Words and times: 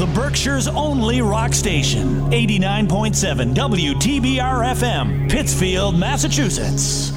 the 0.00 0.06
Berkshire's 0.06 0.66
only 0.66 1.20
rock 1.20 1.52
station. 1.52 2.20
89.7 2.30 3.54
WTBR 3.54 4.64
FM, 4.74 5.30
Pittsfield, 5.30 5.94
Massachusetts. 5.94 7.12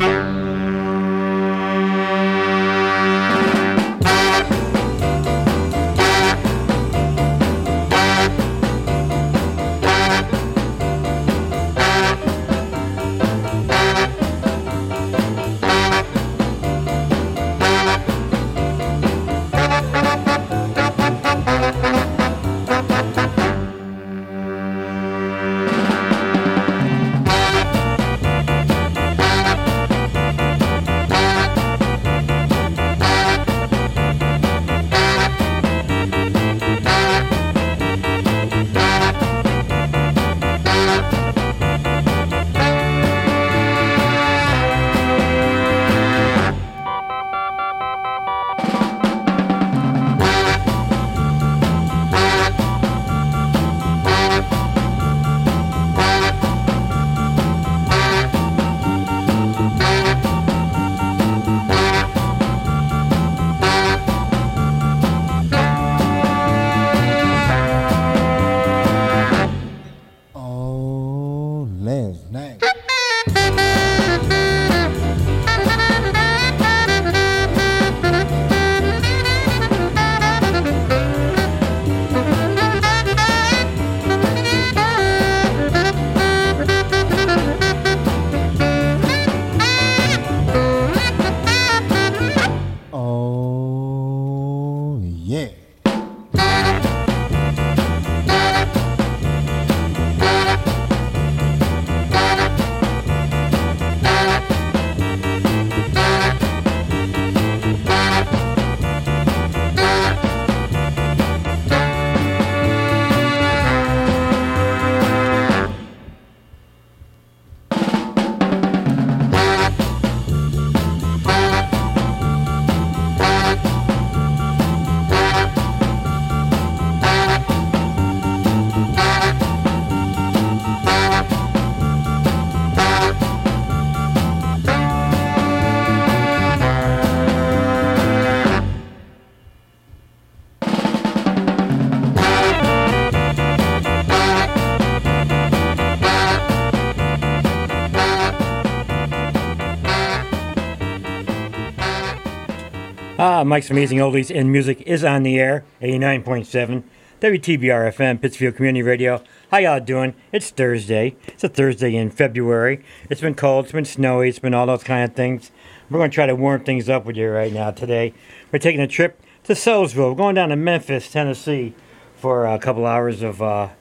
Ah, 153.43 153.45
Mike's 153.45 153.69
Amazing 153.69 153.97
Oldies 153.97 154.33
and 154.33 154.53
Music 154.53 154.81
is 154.83 155.03
on 155.03 155.23
the 155.23 155.37
air, 155.37 155.65
89.7 155.81 156.81
WTBR 157.19 157.93
FM, 157.93 158.21
Pittsfield 158.21 158.55
Community 158.55 158.81
Radio. 158.81 159.21
How 159.51 159.57
y'all 159.57 159.81
doing? 159.81 160.13
It's 160.31 160.49
Thursday. 160.49 161.17
It's 161.27 161.43
a 161.43 161.49
Thursday 161.49 161.93
in 161.93 162.09
February. 162.09 162.85
It's 163.09 163.19
been 163.19 163.35
cold, 163.35 163.65
it's 163.65 163.73
been 163.73 163.83
snowy, 163.83 164.29
it's 164.29 164.39
been 164.39 164.53
all 164.53 164.65
those 164.67 164.85
kind 164.85 165.03
of 165.03 165.13
things. 165.13 165.51
We're 165.89 165.99
going 165.99 166.09
to 166.09 166.15
try 166.15 166.25
to 166.25 166.35
warm 166.35 166.63
things 166.63 166.87
up 166.87 167.03
with 167.03 167.17
you 167.17 167.31
right 167.31 167.51
now 167.51 167.71
today. 167.71 168.13
We're 168.49 168.59
taking 168.59 168.79
a 168.79 168.87
trip 168.87 169.21
to 169.43 169.51
Soulsville. 169.51 170.11
We're 170.11 170.15
going 170.15 170.35
down 170.35 170.47
to 170.47 170.55
Memphis, 170.55 171.11
Tennessee 171.11 171.73
for 172.15 172.45
a 172.45 172.57
couple 172.57 172.85
hours 172.85 173.21
of 173.21 173.41
uh, 173.41 173.71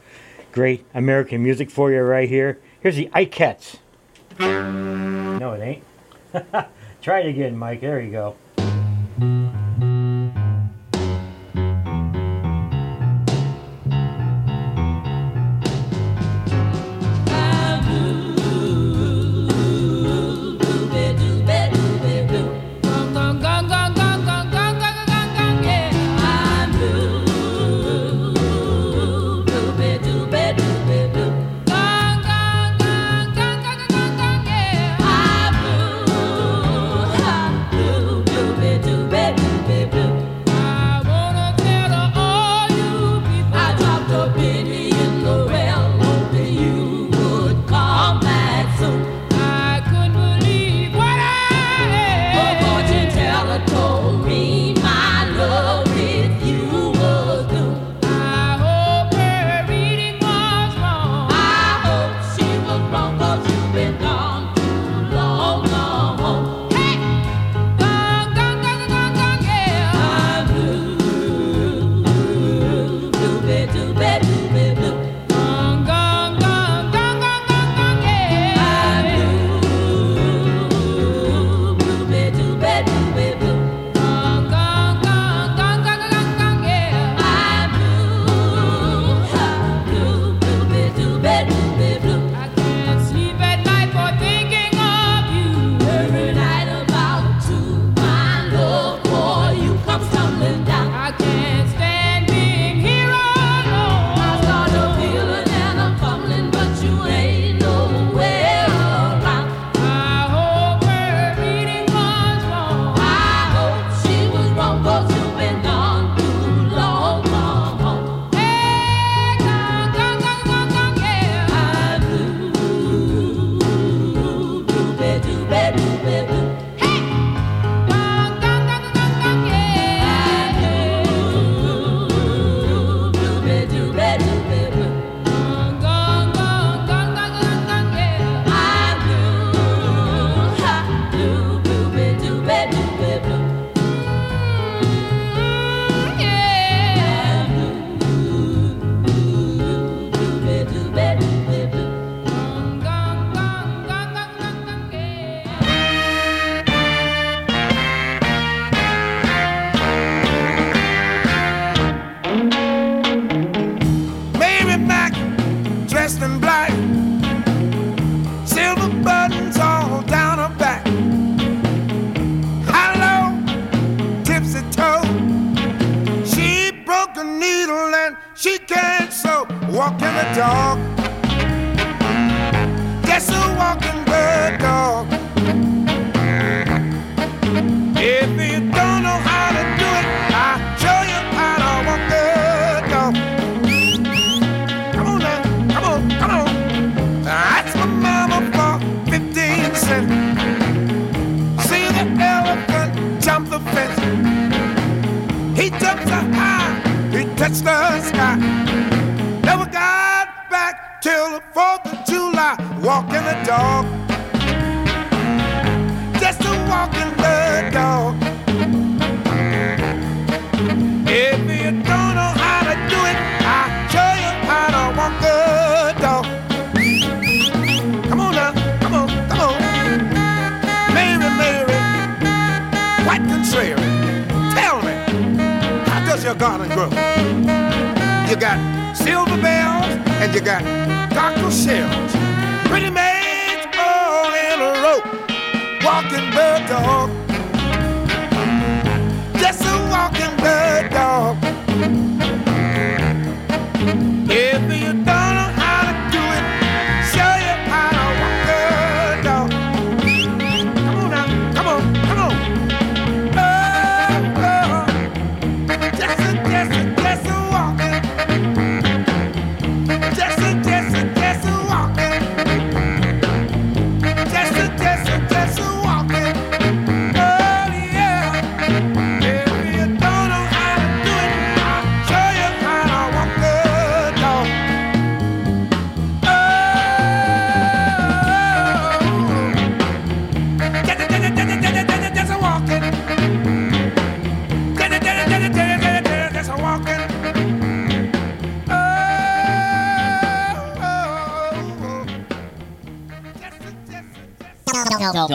great 0.51 0.85
American 0.93 1.41
music 1.41 1.71
for 1.71 1.93
you 1.93 2.01
right 2.01 2.29
here. 2.29 2.59
Here's 2.81 2.97
the 2.97 3.09
Ikettes. 3.15 3.77
No, 4.41 5.53
it 5.53 5.63
ain't. 5.63 6.67
Try 7.01 7.21
it 7.21 7.29
again, 7.29 7.57
Mike. 7.57 7.81
There 7.81 8.01
you 8.01 8.11
go. 8.11 8.37
Yeah. 9.19 9.62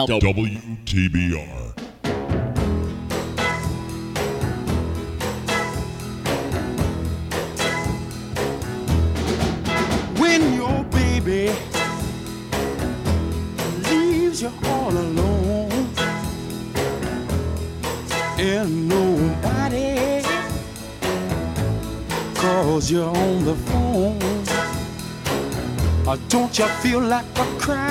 WTBR. 0.06 1.74
When 10.20 10.54
your 10.54 10.84
baby 10.84 11.52
leaves 13.90 14.42
you 14.42 14.52
all 14.66 14.92
alone 14.92 15.88
and 18.38 18.88
nobody 18.88 20.22
calls 22.36 22.88
you 22.88 23.02
on 23.02 23.44
the 23.44 23.56
phone, 23.66 24.18
or 26.06 26.16
don't 26.28 26.56
you 26.56 26.66
feel 26.82 27.00
like 27.00 27.26
a 27.36 27.44
cry? 27.58 27.87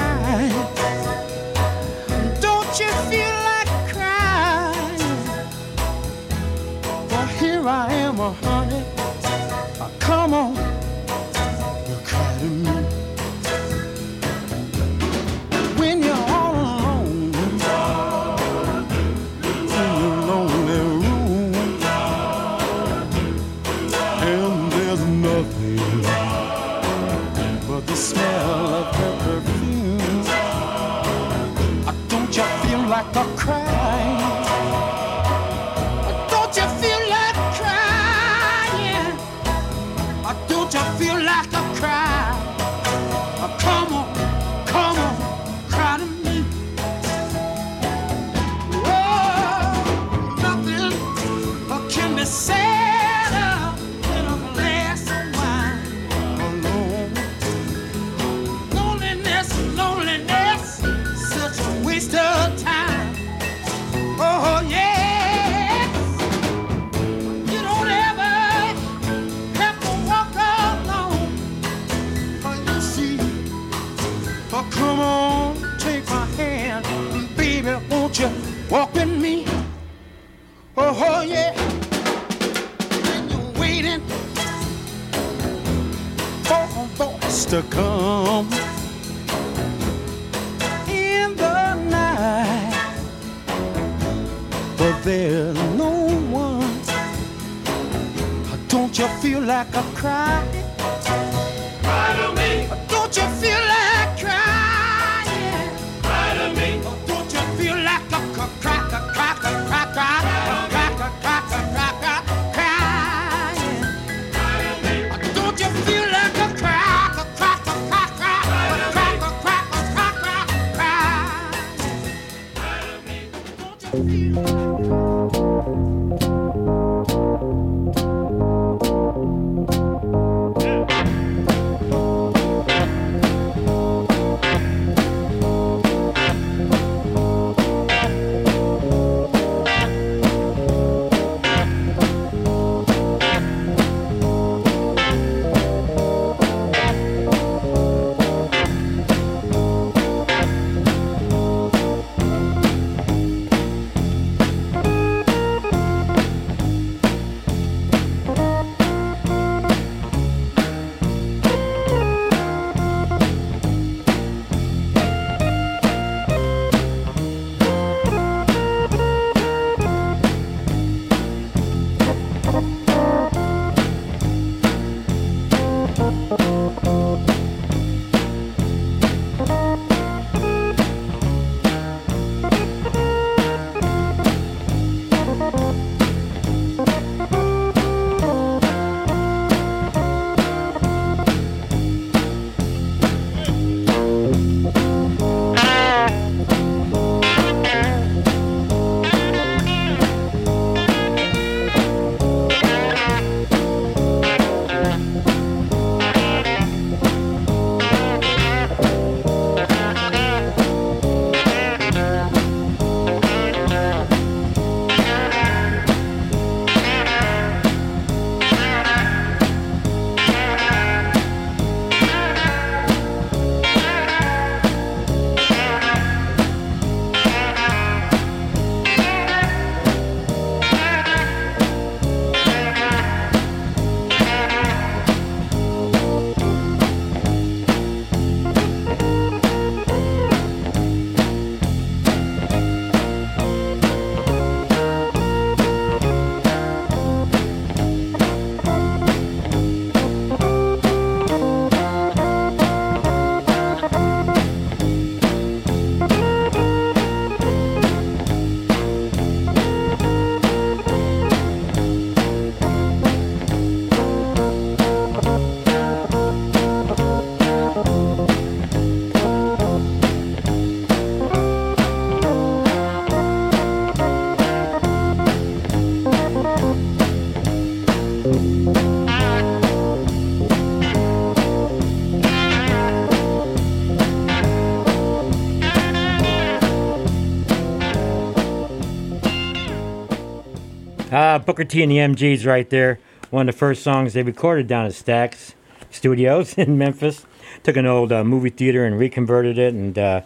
Ah, 291.20 291.40
Booker 291.40 291.64
T 291.64 291.82
and 291.82 291.92
the 291.92 291.98
MGs 291.98 292.46
right 292.46 292.70
there. 292.70 293.00
One 293.32 293.50
of 293.50 293.56
the 293.56 293.58
first 293.58 293.82
songs 293.82 294.14
they 294.14 294.22
recorded 294.22 294.68
down 294.68 294.86
at 294.86 294.92
Stax 294.92 295.56
Studios 295.90 296.54
in 296.60 296.78
Memphis. 296.78 297.26
Took 297.64 297.76
an 297.76 297.88
old 297.88 298.12
uh, 298.12 298.24
movie 298.24 298.52
theater 298.52 298.86
and 298.86 299.00
reconverted 299.00 299.58
it 299.58 299.74
and 299.74 299.98
uh, 299.98 300.22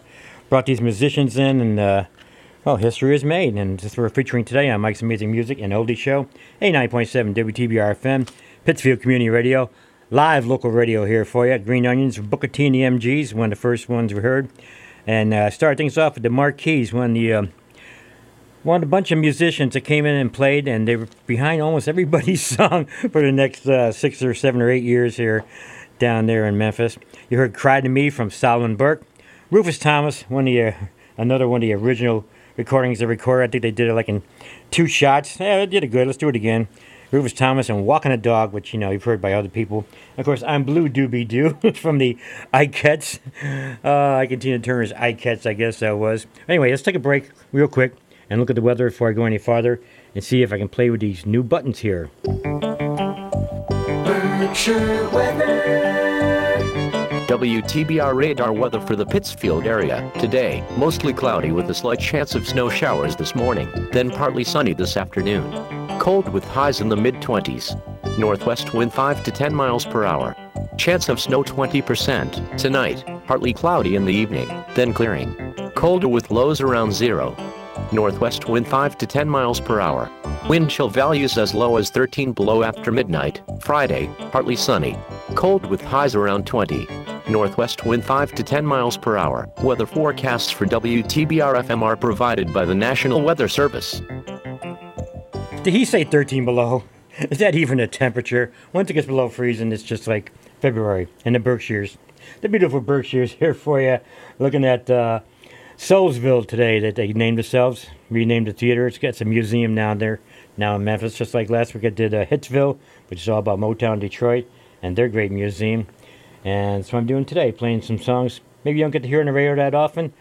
brought 0.49 0.65
these 0.65 0.81
musicians 0.81 1.37
in 1.37 1.61
and 1.61 1.79
uh, 1.79 2.03
well, 2.65 2.75
history 2.75 3.15
is 3.15 3.23
made. 3.23 3.55
And 3.55 3.79
this 3.79 3.95
we're 3.95 4.09
featuring 4.09 4.43
today 4.43 4.69
on 4.69 4.81
Mike's 4.81 5.01
Amazing 5.01 5.31
Music 5.31 5.59
and 5.61 5.71
Oldie 5.71 5.95
Show, 5.95 6.27
89.7 6.61 7.35
WTBR 7.35 7.95
FM, 7.95 8.29
Pittsfield 8.65 8.99
Community 8.99 9.29
Radio. 9.29 9.69
Live 10.09 10.45
local 10.45 10.71
radio 10.71 11.05
here 11.05 11.23
for 11.23 11.47
you. 11.47 11.57
Green 11.57 11.87
Onions, 11.87 12.19
Booker 12.19 12.47
T 12.47 12.65
and 12.65 12.75
the 12.75 12.81
MGs, 12.81 13.33
one 13.33 13.53
of 13.53 13.57
the 13.57 13.61
first 13.61 13.87
ones 13.87 14.13
we 14.13 14.19
heard. 14.19 14.49
And 15.07 15.33
uh, 15.33 15.51
start 15.51 15.77
things 15.77 15.97
off 15.97 16.15
with 16.15 16.23
the 16.23 16.29
Mar-Keys, 16.29 16.91
one 16.91 17.11
of 17.11 17.13
the 17.13 17.49
one 18.63 18.83
a 18.83 18.85
bunch 18.85 19.11
of 19.11 19.17
musicians 19.17 19.73
that 19.73 19.81
came 19.81 20.05
in 20.05 20.15
and 20.15 20.31
played, 20.31 20.67
and 20.67 20.87
they 20.87 20.95
were 20.95 21.07
behind 21.25 21.61
almost 21.61 21.87
everybody's 21.87 22.45
song 22.57 22.85
for 22.85 23.21
the 23.21 23.31
next 23.31 23.65
uh, 23.67 23.91
six 23.91 24.21
or 24.21 24.33
seven 24.33 24.61
or 24.61 24.69
eight 24.69 24.83
years 24.83 25.17
here 25.17 25.43
down 25.99 26.25
there 26.25 26.45
in 26.45 26.57
Memphis. 26.57 26.97
You 27.29 27.37
heard 27.37 27.53
"Cry 27.53 27.81
to 27.81 27.89
Me" 27.89 28.09
from 28.09 28.29
Solomon 28.29 28.75
Burke, 28.75 29.03
Rufus 29.49 29.79
Thomas, 29.79 30.23
one 30.23 30.47
of 30.47 30.53
the 30.53 30.63
uh, 30.63 30.73
another 31.17 31.47
one 31.47 31.57
of 31.57 31.67
the 31.67 31.73
original 31.73 32.25
recordings 32.57 32.99
they 32.99 33.05
recorded. 33.05 33.49
I 33.49 33.51
think 33.51 33.61
they 33.63 33.71
did 33.71 33.89
it 33.89 33.93
like 33.93 34.09
in 34.09 34.21
two 34.69 34.87
shots. 34.87 35.39
Yeah, 35.39 35.57
they 35.57 35.65
did 35.65 35.83
it 35.83 35.87
good. 35.87 36.07
Let's 36.07 36.17
do 36.17 36.29
it 36.29 36.35
again. 36.35 36.67
Rufus 37.11 37.33
Thomas 37.33 37.67
and 37.67 37.85
Walking 37.85 38.13
a 38.13 38.17
Dog, 38.17 38.53
which 38.53 38.73
you 38.73 38.79
know 38.79 38.91
you've 38.91 39.03
heard 39.03 39.21
by 39.21 39.33
other 39.33 39.49
people. 39.49 39.85
Of 40.17 40.23
course, 40.23 40.43
I'm 40.43 40.63
Blue 40.63 40.87
Doobie 40.87 41.27
Doo 41.27 41.57
from 41.75 41.97
the 41.97 42.17
Ikettes. 42.53 43.19
Uh, 43.83 44.17
I 44.17 44.27
continue 44.27 44.57
to 44.57 44.63
turn 44.63 44.83
as 44.83 44.93
Ikettes, 44.93 45.45
I 45.45 45.53
guess 45.53 45.79
that 45.79 45.97
was. 45.97 46.25
Anyway, 46.47 46.69
let's 46.69 46.83
take 46.83 46.95
a 46.95 46.99
break 46.99 47.31
real 47.51 47.67
quick 47.67 47.95
and 48.31 48.39
look 48.39 48.49
at 48.49 48.55
the 48.55 48.61
weather 48.61 48.89
before 48.89 49.09
I 49.09 49.11
go 49.11 49.25
any 49.25 49.37
farther 49.37 49.81
and 50.15 50.23
see 50.23 50.41
if 50.41 50.53
I 50.53 50.57
can 50.57 50.69
play 50.69 50.89
with 50.89 51.01
these 51.01 51.25
new 51.25 51.43
buttons 51.43 51.79
here. 51.79 52.09
WTBR 57.27 58.15
radar 58.15 58.53
weather 58.53 58.79
for 58.79 58.95
the 58.95 59.05
Pittsfield 59.05 59.65
area. 59.65 60.09
Today, 60.17 60.63
mostly 60.77 61.11
cloudy 61.11 61.51
with 61.51 61.69
a 61.69 61.73
slight 61.73 61.99
chance 61.99 62.33
of 62.33 62.47
snow 62.47 62.69
showers 62.69 63.17
this 63.17 63.35
morning, 63.35 63.69
then 63.91 64.09
partly 64.09 64.45
sunny 64.45 64.73
this 64.73 64.95
afternoon. 64.95 65.51
Cold 65.99 66.29
with 66.29 66.45
highs 66.45 66.79
in 66.79 66.87
the 66.87 66.95
mid 66.95 67.15
20s. 67.15 67.77
Northwest 68.17 68.73
wind 68.73 68.93
5 68.93 69.25
to 69.25 69.31
10 69.31 69.53
miles 69.53 69.85
per 69.85 70.05
hour. 70.05 70.35
Chance 70.77 71.09
of 71.09 71.19
snow 71.19 71.43
20%. 71.43 72.57
Tonight, 72.57 73.03
partly 73.27 73.51
cloudy 73.51 73.97
in 73.97 74.05
the 74.05 74.13
evening, 74.13 74.47
then 74.73 74.93
clearing. 74.93 75.35
Colder 75.75 76.07
with 76.07 76.31
lows 76.31 76.61
around 76.61 76.93
zero. 76.93 77.35
Northwest 77.91 78.47
wind 78.47 78.67
5 78.67 78.97
to 78.99 79.05
10 79.05 79.27
miles 79.27 79.59
per 79.59 79.81
hour. 79.81 80.09
Wind 80.47 80.69
chill 80.69 80.87
values 80.87 81.37
as 81.37 81.53
low 81.53 81.75
as 81.75 81.89
13 81.89 82.31
below 82.31 82.63
after 82.63 82.89
midnight. 82.89 83.41
Friday, 83.59 84.09
partly 84.31 84.55
sunny. 84.55 84.97
Cold 85.35 85.65
with 85.65 85.81
highs 85.81 86.15
around 86.15 86.47
20. 86.47 86.87
Northwest 87.29 87.85
wind 87.85 88.05
5 88.05 88.31
to 88.33 88.43
10 88.43 88.65
miles 88.65 88.95
per 88.95 89.17
hour. 89.17 89.49
Weather 89.61 89.85
forecasts 89.85 90.49
for 90.49 90.65
WTBR 90.65 91.63
FM 91.63 91.81
are 91.81 91.97
provided 91.97 92.53
by 92.53 92.63
the 92.63 92.75
National 92.75 93.21
Weather 93.21 93.49
Service. 93.49 94.01
Did 95.63 95.73
he 95.73 95.83
say 95.83 96.05
13 96.05 96.45
below? 96.45 96.83
Is 97.19 97.39
that 97.39 97.55
even 97.55 97.79
a 97.81 97.87
temperature? 97.87 98.53
Once 98.71 98.89
it 98.89 98.93
gets 98.93 99.07
below 99.07 99.27
freezing, 99.27 99.73
it's 99.73 99.83
just 99.83 100.07
like 100.07 100.31
February 100.61 101.09
in 101.25 101.33
the 101.33 101.39
Berkshires. 101.39 101.97
The 102.39 102.47
beautiful 102.47 102.79
Berkshires 102.79 103.33
here 103.33 103.53
for 103.53 103.81
you. 103.81 103.99
Looking 104.39 104.63
at 104.63 104.89
uh, 104.89 105.19
Soulsville 105.81 106.47
today 106.47 106.79
that 106.79 106.93
they 106.93 107.11
named 107.11 107.39
themselves, 107.39 107.87
renamed 108.11 108.45
the 108.45 108.53
theater. 108.53 108.85
It's 108.85 108.99
got 108.99 109.15
some 109.15 109.31
museum 109.31 109.73
down 109.73 109.97
there 109.97 110.19
now 110.55 110.75
in 110.75 110.83
Memphis, 110.83 111.15
just 111.15 111.33
like 111.33 111.49
last 111.49 111.73
week 111.73 111.83
I 111.83 111.89
did 111.89 112.13
uh, 112.13 112.23
Hitsville, 112.23 112.77
which 113.07 113.21
is 113.21 113.27
all 113.27 113.39
about 113.39 113.57
Motown 113.57 113.99
Detroit 113.99 114.45
and 114.83 114.95
their 114.95 115.09
great 115.09 115.31
museum. 115.31 115.87
And 116.45 116.83
that's 116.83 116.93
what 116.93 116.99
I'm 116.99 117.07
doing 117.07 117.25
today, 117.25 117.51
playing 117.51 117.81
some 117.81 117.97
songs 117.97 118.41
maybe 118.63 118.77
you 118.77 118.83
don't 118.85 118.91
get 118.91 119.01
to 119.01 119.07
hear 119.07 119.21
on 119.21 119.25
the 119.25 119.33
radio 119.33 119.55
that 119.55 119.73
often, 119.73 120.13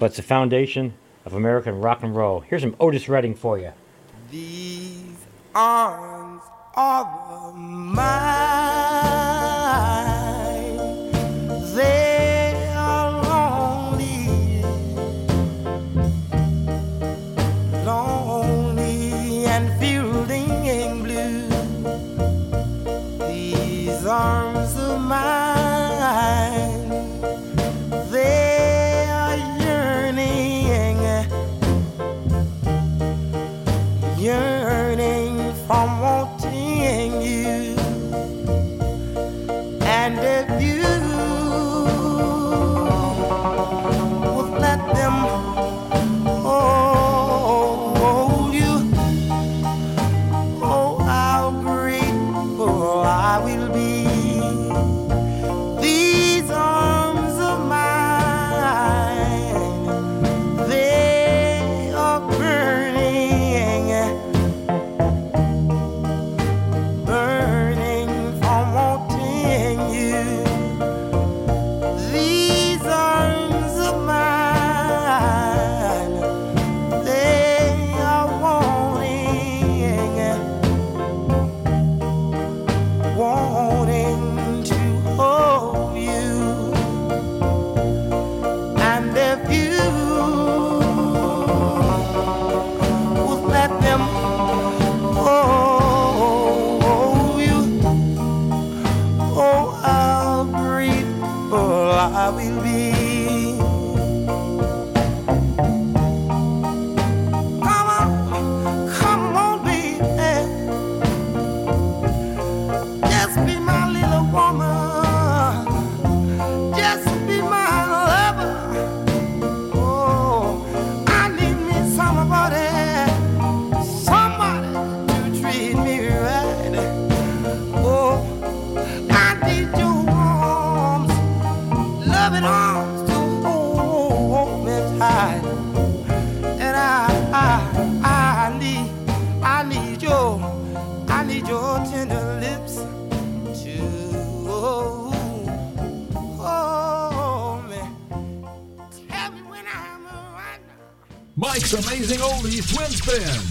but 0.00 0.06
it's 0.06 0.16
the 0.16 0.22
foundation 0.22 0.94
of 1.24 1.34
American 1.34 1.80
rock 1.80 2.02
and 2.02 2.16
roll. 2.16 2.40
Here's 2.40 2.62
some 2.62 2.74
Otis 2.80 3.08
Redding 3.08 3.36
for 3.36 3.58
you. 3.60 3.70
These 4.32 5.24
arms 5.54 6.42
are 6.74 7.52
mine. 7.52 8.56
Amazing 151.74 152.20
Oldies 152.20 152.64
Twin 152.72 152.90
Spin. 152.92 153.45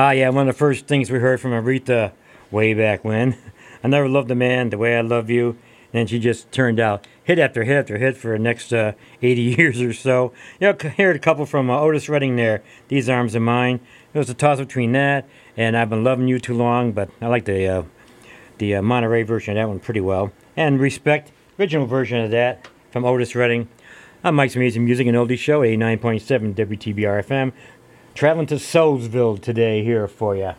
Ah, 0.00 0.12
yeah, 0.12 0.28
one 0.28 0.48
of 0.48 0.54
the 0.54 0.56
first 0.56 0.86
things 0.86 1.10
we 1.10 1.18
heard 1.18 1.40
from 1.40 1.50
Aretha 1.50 2.12
way 2.52 2.72
back 2.72 3.04
when. 3.04 3.36
I 3.82 3.88
never 3.88 4.08
loved 4.08 4.30
a 4.30 4.36
man 4.36 4.70
the 4.70 4.78
way 4.78 4.96
I 4.96 5.00
love 5.00 5.28
you. 5.28 5.56
And 5.92 6.08
she 6.08 6.20
just 6.20 6.52
turned 6.52 6.78
out 6.78 7.04
hit 7.24 7.40
after 7.40 7.64
hit 7.64 7.78
after 7.78 7.98
hit 7.98 8.16
for 8.16 8.30
the 8.30 8.38
next 8.38 8.72
uh, 8.72 8.92
80 9.22 9.42
years 9.58 9.82
or 9.82 9.92
so. 9.92 10.32
You 10.60 10.68
know, 10.68 10.90
heard 10.90 11.16
a 11.16 11.18
couple 11.18 11.46
from 11.46 11.68
uh, 11.68 11.80
Otis 11.80 12.08
Redding 12.08 12.36
there, 12.36 12.62
These 12.86 13.08
Arms 13.08 13.34
of 13.34 13.42
Mine. 13.42 13.80
It 14.14 14.18
was 14.20 14.30
a 14.30 14.34
toss 14.34 14.60
between 14.60 14.92
that 14.92 15.28
and 15.56 15.76
I've 15.76 15.90
Been 15.90 16.04
Loving 16.04 16.28
You 16.28 16.38
Too 16.38 16.54
Long, 16.54 16.92
but 16.92 17.10
I 17.20 17.26
like 17.26 17.46
the, 17.46 17.66
uh, 17.66 17.82
the 18.58 18.76
uh, 18.76 18.82
Monterey 18.82 19.24
version 19.24 19.56
of 19.56 19.60
that 19.60 19.68
one 19.68 19.80
pretty 19.80 20.00
well. 20.00 20.30
And 20.56 20.78
Respect, 20.78 21.32
original 21.58 21.88
version 21.88 22.20
of 22.20 22.30
that 22.30 22.68
from 22.92 23.04
Otis 23.04 23.34
Redding. 23.34 23.68
I'm 24.24 24.34
Mike's 24.34 24.56
Amazing 24.56 24.84
Music 24.84 25.06
and 25.06 25.16
Oldie 25.16 25.38
Show, 25.38 25.60
89.7 25.60 26.54
WTBR 26.54 27.24
FM, 27.24 27.52
Traveling 28.14 28.46
to 28.48 28.56
Soulsville 28.56 29.40
today 29.40 29.84
here 29.84 30.08
for 30.08 30.34
you. 30.34 30.54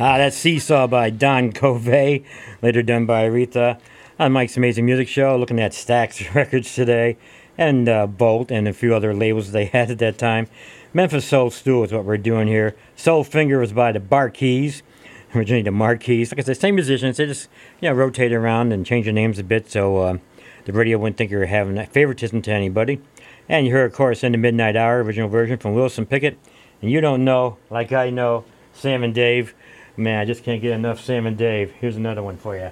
Ah, 0.00 0.16
that's 0.16 0.36
Seesaw 0.36 0.86
by 0.86 1.10
Don 1.10 1.50
Covay, 1.50 2.24
later 2.62 2.84
done 2.84 3.04
by 3.04 3.28
Aretha. 3.28 3.80
On 4.20 4.30
Mike's 4.30 4.56
Amazing 4.56 4.86
Music 4.86 5.08
Show, 5.08 5.36
looking 5.36 5.58
at 5.58 5.72
Stax 5.72 6.32
Records 6.36 6.72
today, 6.72 7.16
and 7.56 7.88
uh, 7.88 8.06
Volt, 8.06 8.52
and 8.52 8.68
a 8.68 8.72
few 8.72 8.94
other 8.94 9.12
labels 9.12 9.50
they 9.50 9.64
had 9.64 9.90
at 9.90 9.98
that 9.98 10.16
time. 10.16 10.46
Memphis 10.94 11.24
Soul 11.24 11.50
Stew 11.50 11.82
is 11.82 11.92
what 11.92 12.04
we're 12.04 12.16
doing 12.16 12.46
here. 12.46 12.76
Soul 12.94 13.24
Finger 13.24 13.58
was 13.58 13.72
by 13.72 13.90
the 13.90 13.98
Bar-Kays, 13.98 14.84
originally 15.34 15.62
the 15.62 15.72
Mar-Keys. 15.72 16.30
Like 16.30 16.38
I 16.38 16.42
said, 16.44 16.58
same 16.58 16.76
musicians, 16.76 17.16
they 17.16 17.26
just 17.26 17.48
you 17.80 17.88
know, 17.88 17.94
rotate 17.96 18.32
around 18.32 18.72
and 18.72 18.86
change 18.86 19.06
their 19.06 19.12
names 19.12 19.40
a 19.40 19.42
bit 19.42 19.68
so 19.68 19.96
uh, 19.96 20.18
the 20.64 20.72
radio 20.72 20.98
wouldn't 20.98 21.16
think 21.16 21.32
you 21.32 21.38
were 21.38 21.46
having 21.46 21.84
favoritism 21.86 22.40
to 22.42 22.52
anybody. 22.52 23.00
And 23.48 23.66
you 23.66 23.72
heard, 23.72 23.90
of 23.90 23.96
course, 23.96 24.22
in 24.22 24.30
the 24.30 24.38
Midnight 24.38 24.76
Hour, 24.76 25.02
original 25.02 25.28
version 25.28 25.58
from 25.58 25.74
Wilson 25.74 26.06
Pickett. 26.06 26.38
And 26.80 26.88
you 26.88 27.00
don't 27.00 27.24
know, 27.24 27.58
like 27.68 27.90
I 27.90 28.10
know, 28.10 28.44
Sam 28.72 29.02
and 29.02 29.12
Dave 29.12 29.54
Man, 29.98 30.20
I 30.20 30.24
just 30.24 30.44
can't 30.44 30.62
get 30.62 30.70
enough 30.70 31.00
Sam 31.00 31.26
and 31.26 31.36
Dave. 31.36 31.72
Here's 31.72 31.96
another 31.96 32.22
one 32.22 32.36
for 32.36 32.56
you. 32.56 32.70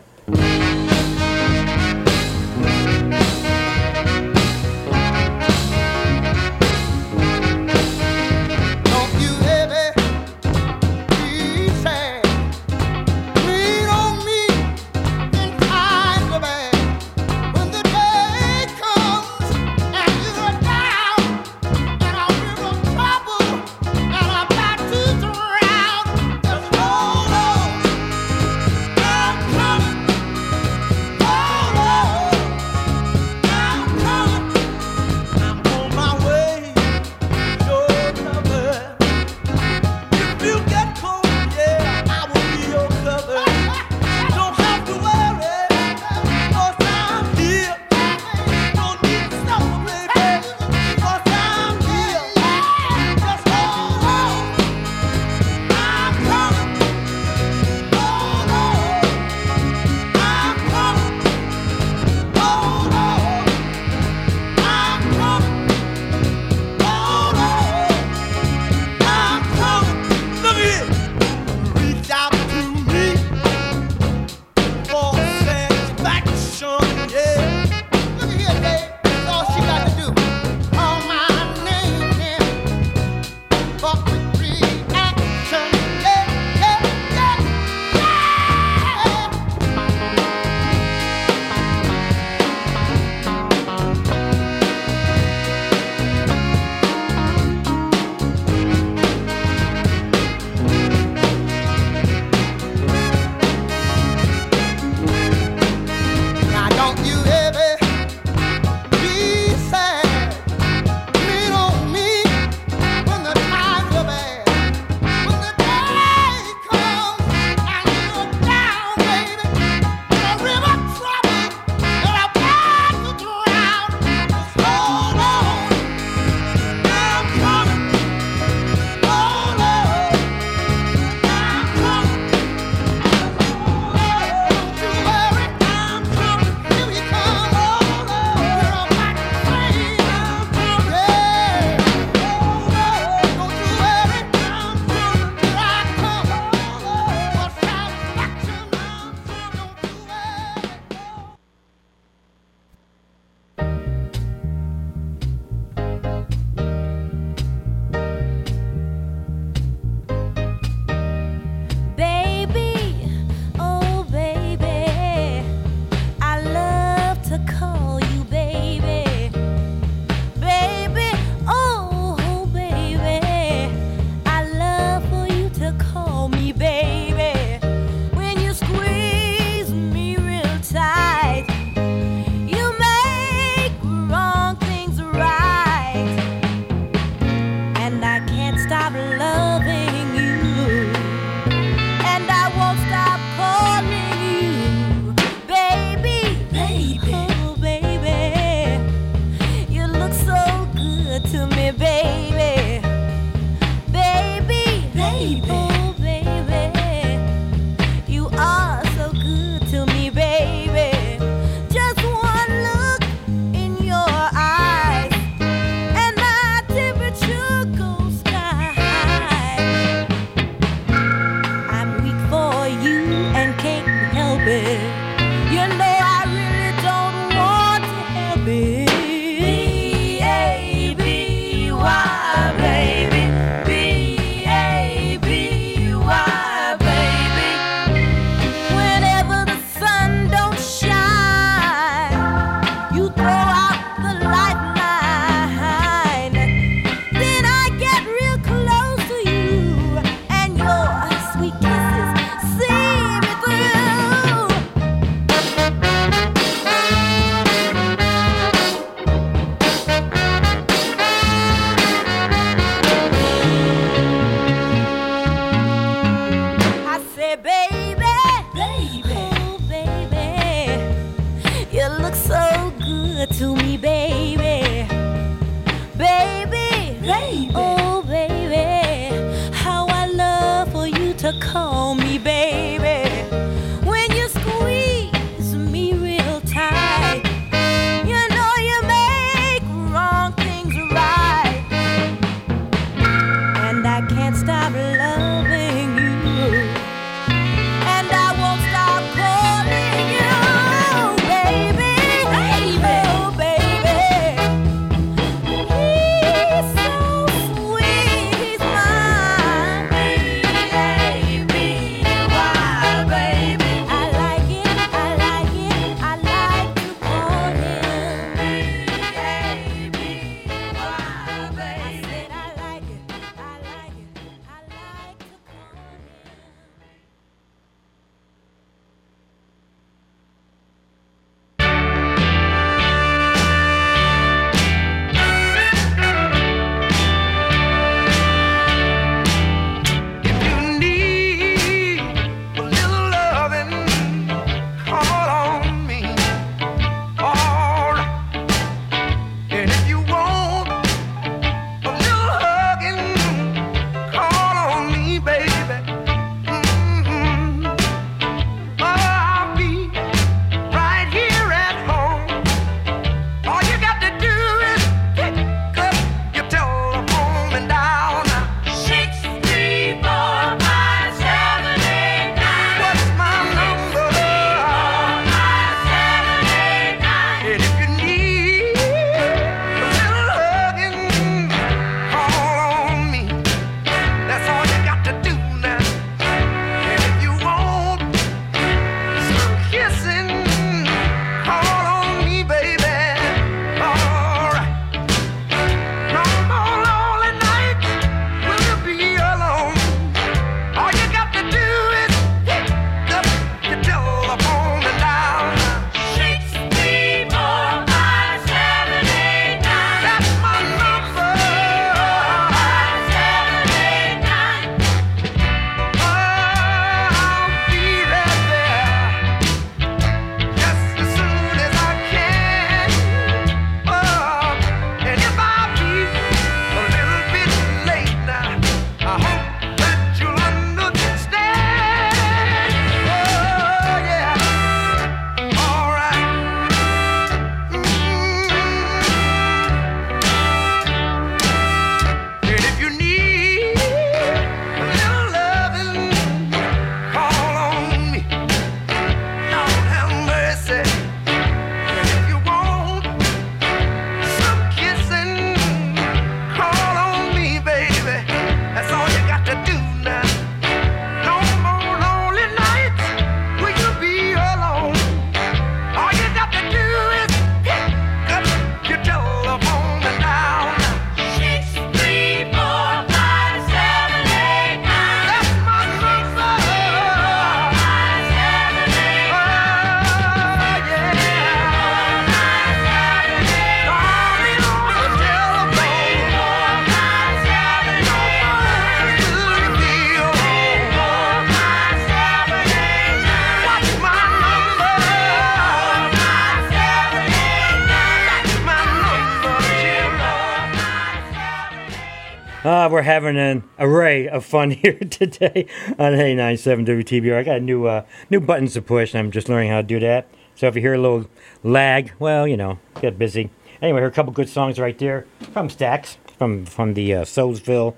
Having 503.27 503.41
an 503.41 503.65
array 503.81 504.29
of 504.29 504.45
fun 504.45 504.71
here 504.83 505.01
today 505.01 505.67
on 505.99 506.13
89.7 506.13 506.87
WTBR. 506.87 507.39
I 507.39 507.43
got 507.43 507.61
new 507.61 507.87
uh, 507.87 508.05
new 508.31 508.39
buttons 508.39 508.75
to 508.75 508.83
push, 508.83 509.15
and 509.15 509.19
I'm 509.19 509.33
just 509.33 509.49
learning 509.49 509.71
how 509.71 509.79
to 509.79 509.83
do 509.83 509.99
that. 509.99 510.29
So 510.55 510.69
if 510.69 510.77
you 510.77 510.81
hear 510.81 510.95
a 510.95 510.99
little 510.99 511.29
lag, 511.65 512.13
well, 512.21 512.47
you 512.47 512.57
know, 512.57 512.79
get 513.01 513.19
busy. 513.19 513.51
Anyway, 513.83 513.99
here 513.99 514.07
are 514.07 514.11
a 514.11 514.13
couple 514.13 514.33
good 514.33 514.49
songs 514.49 514.79
right 514.79 514.97
there 514.97 515.27
from 515.53 515.69
Stax, 515.69 516.19
from 516.39 516.67
from 516.67 516.95
the 516.95 517.15
uh, 517.15 517.25
Soulsville 517.25 517.97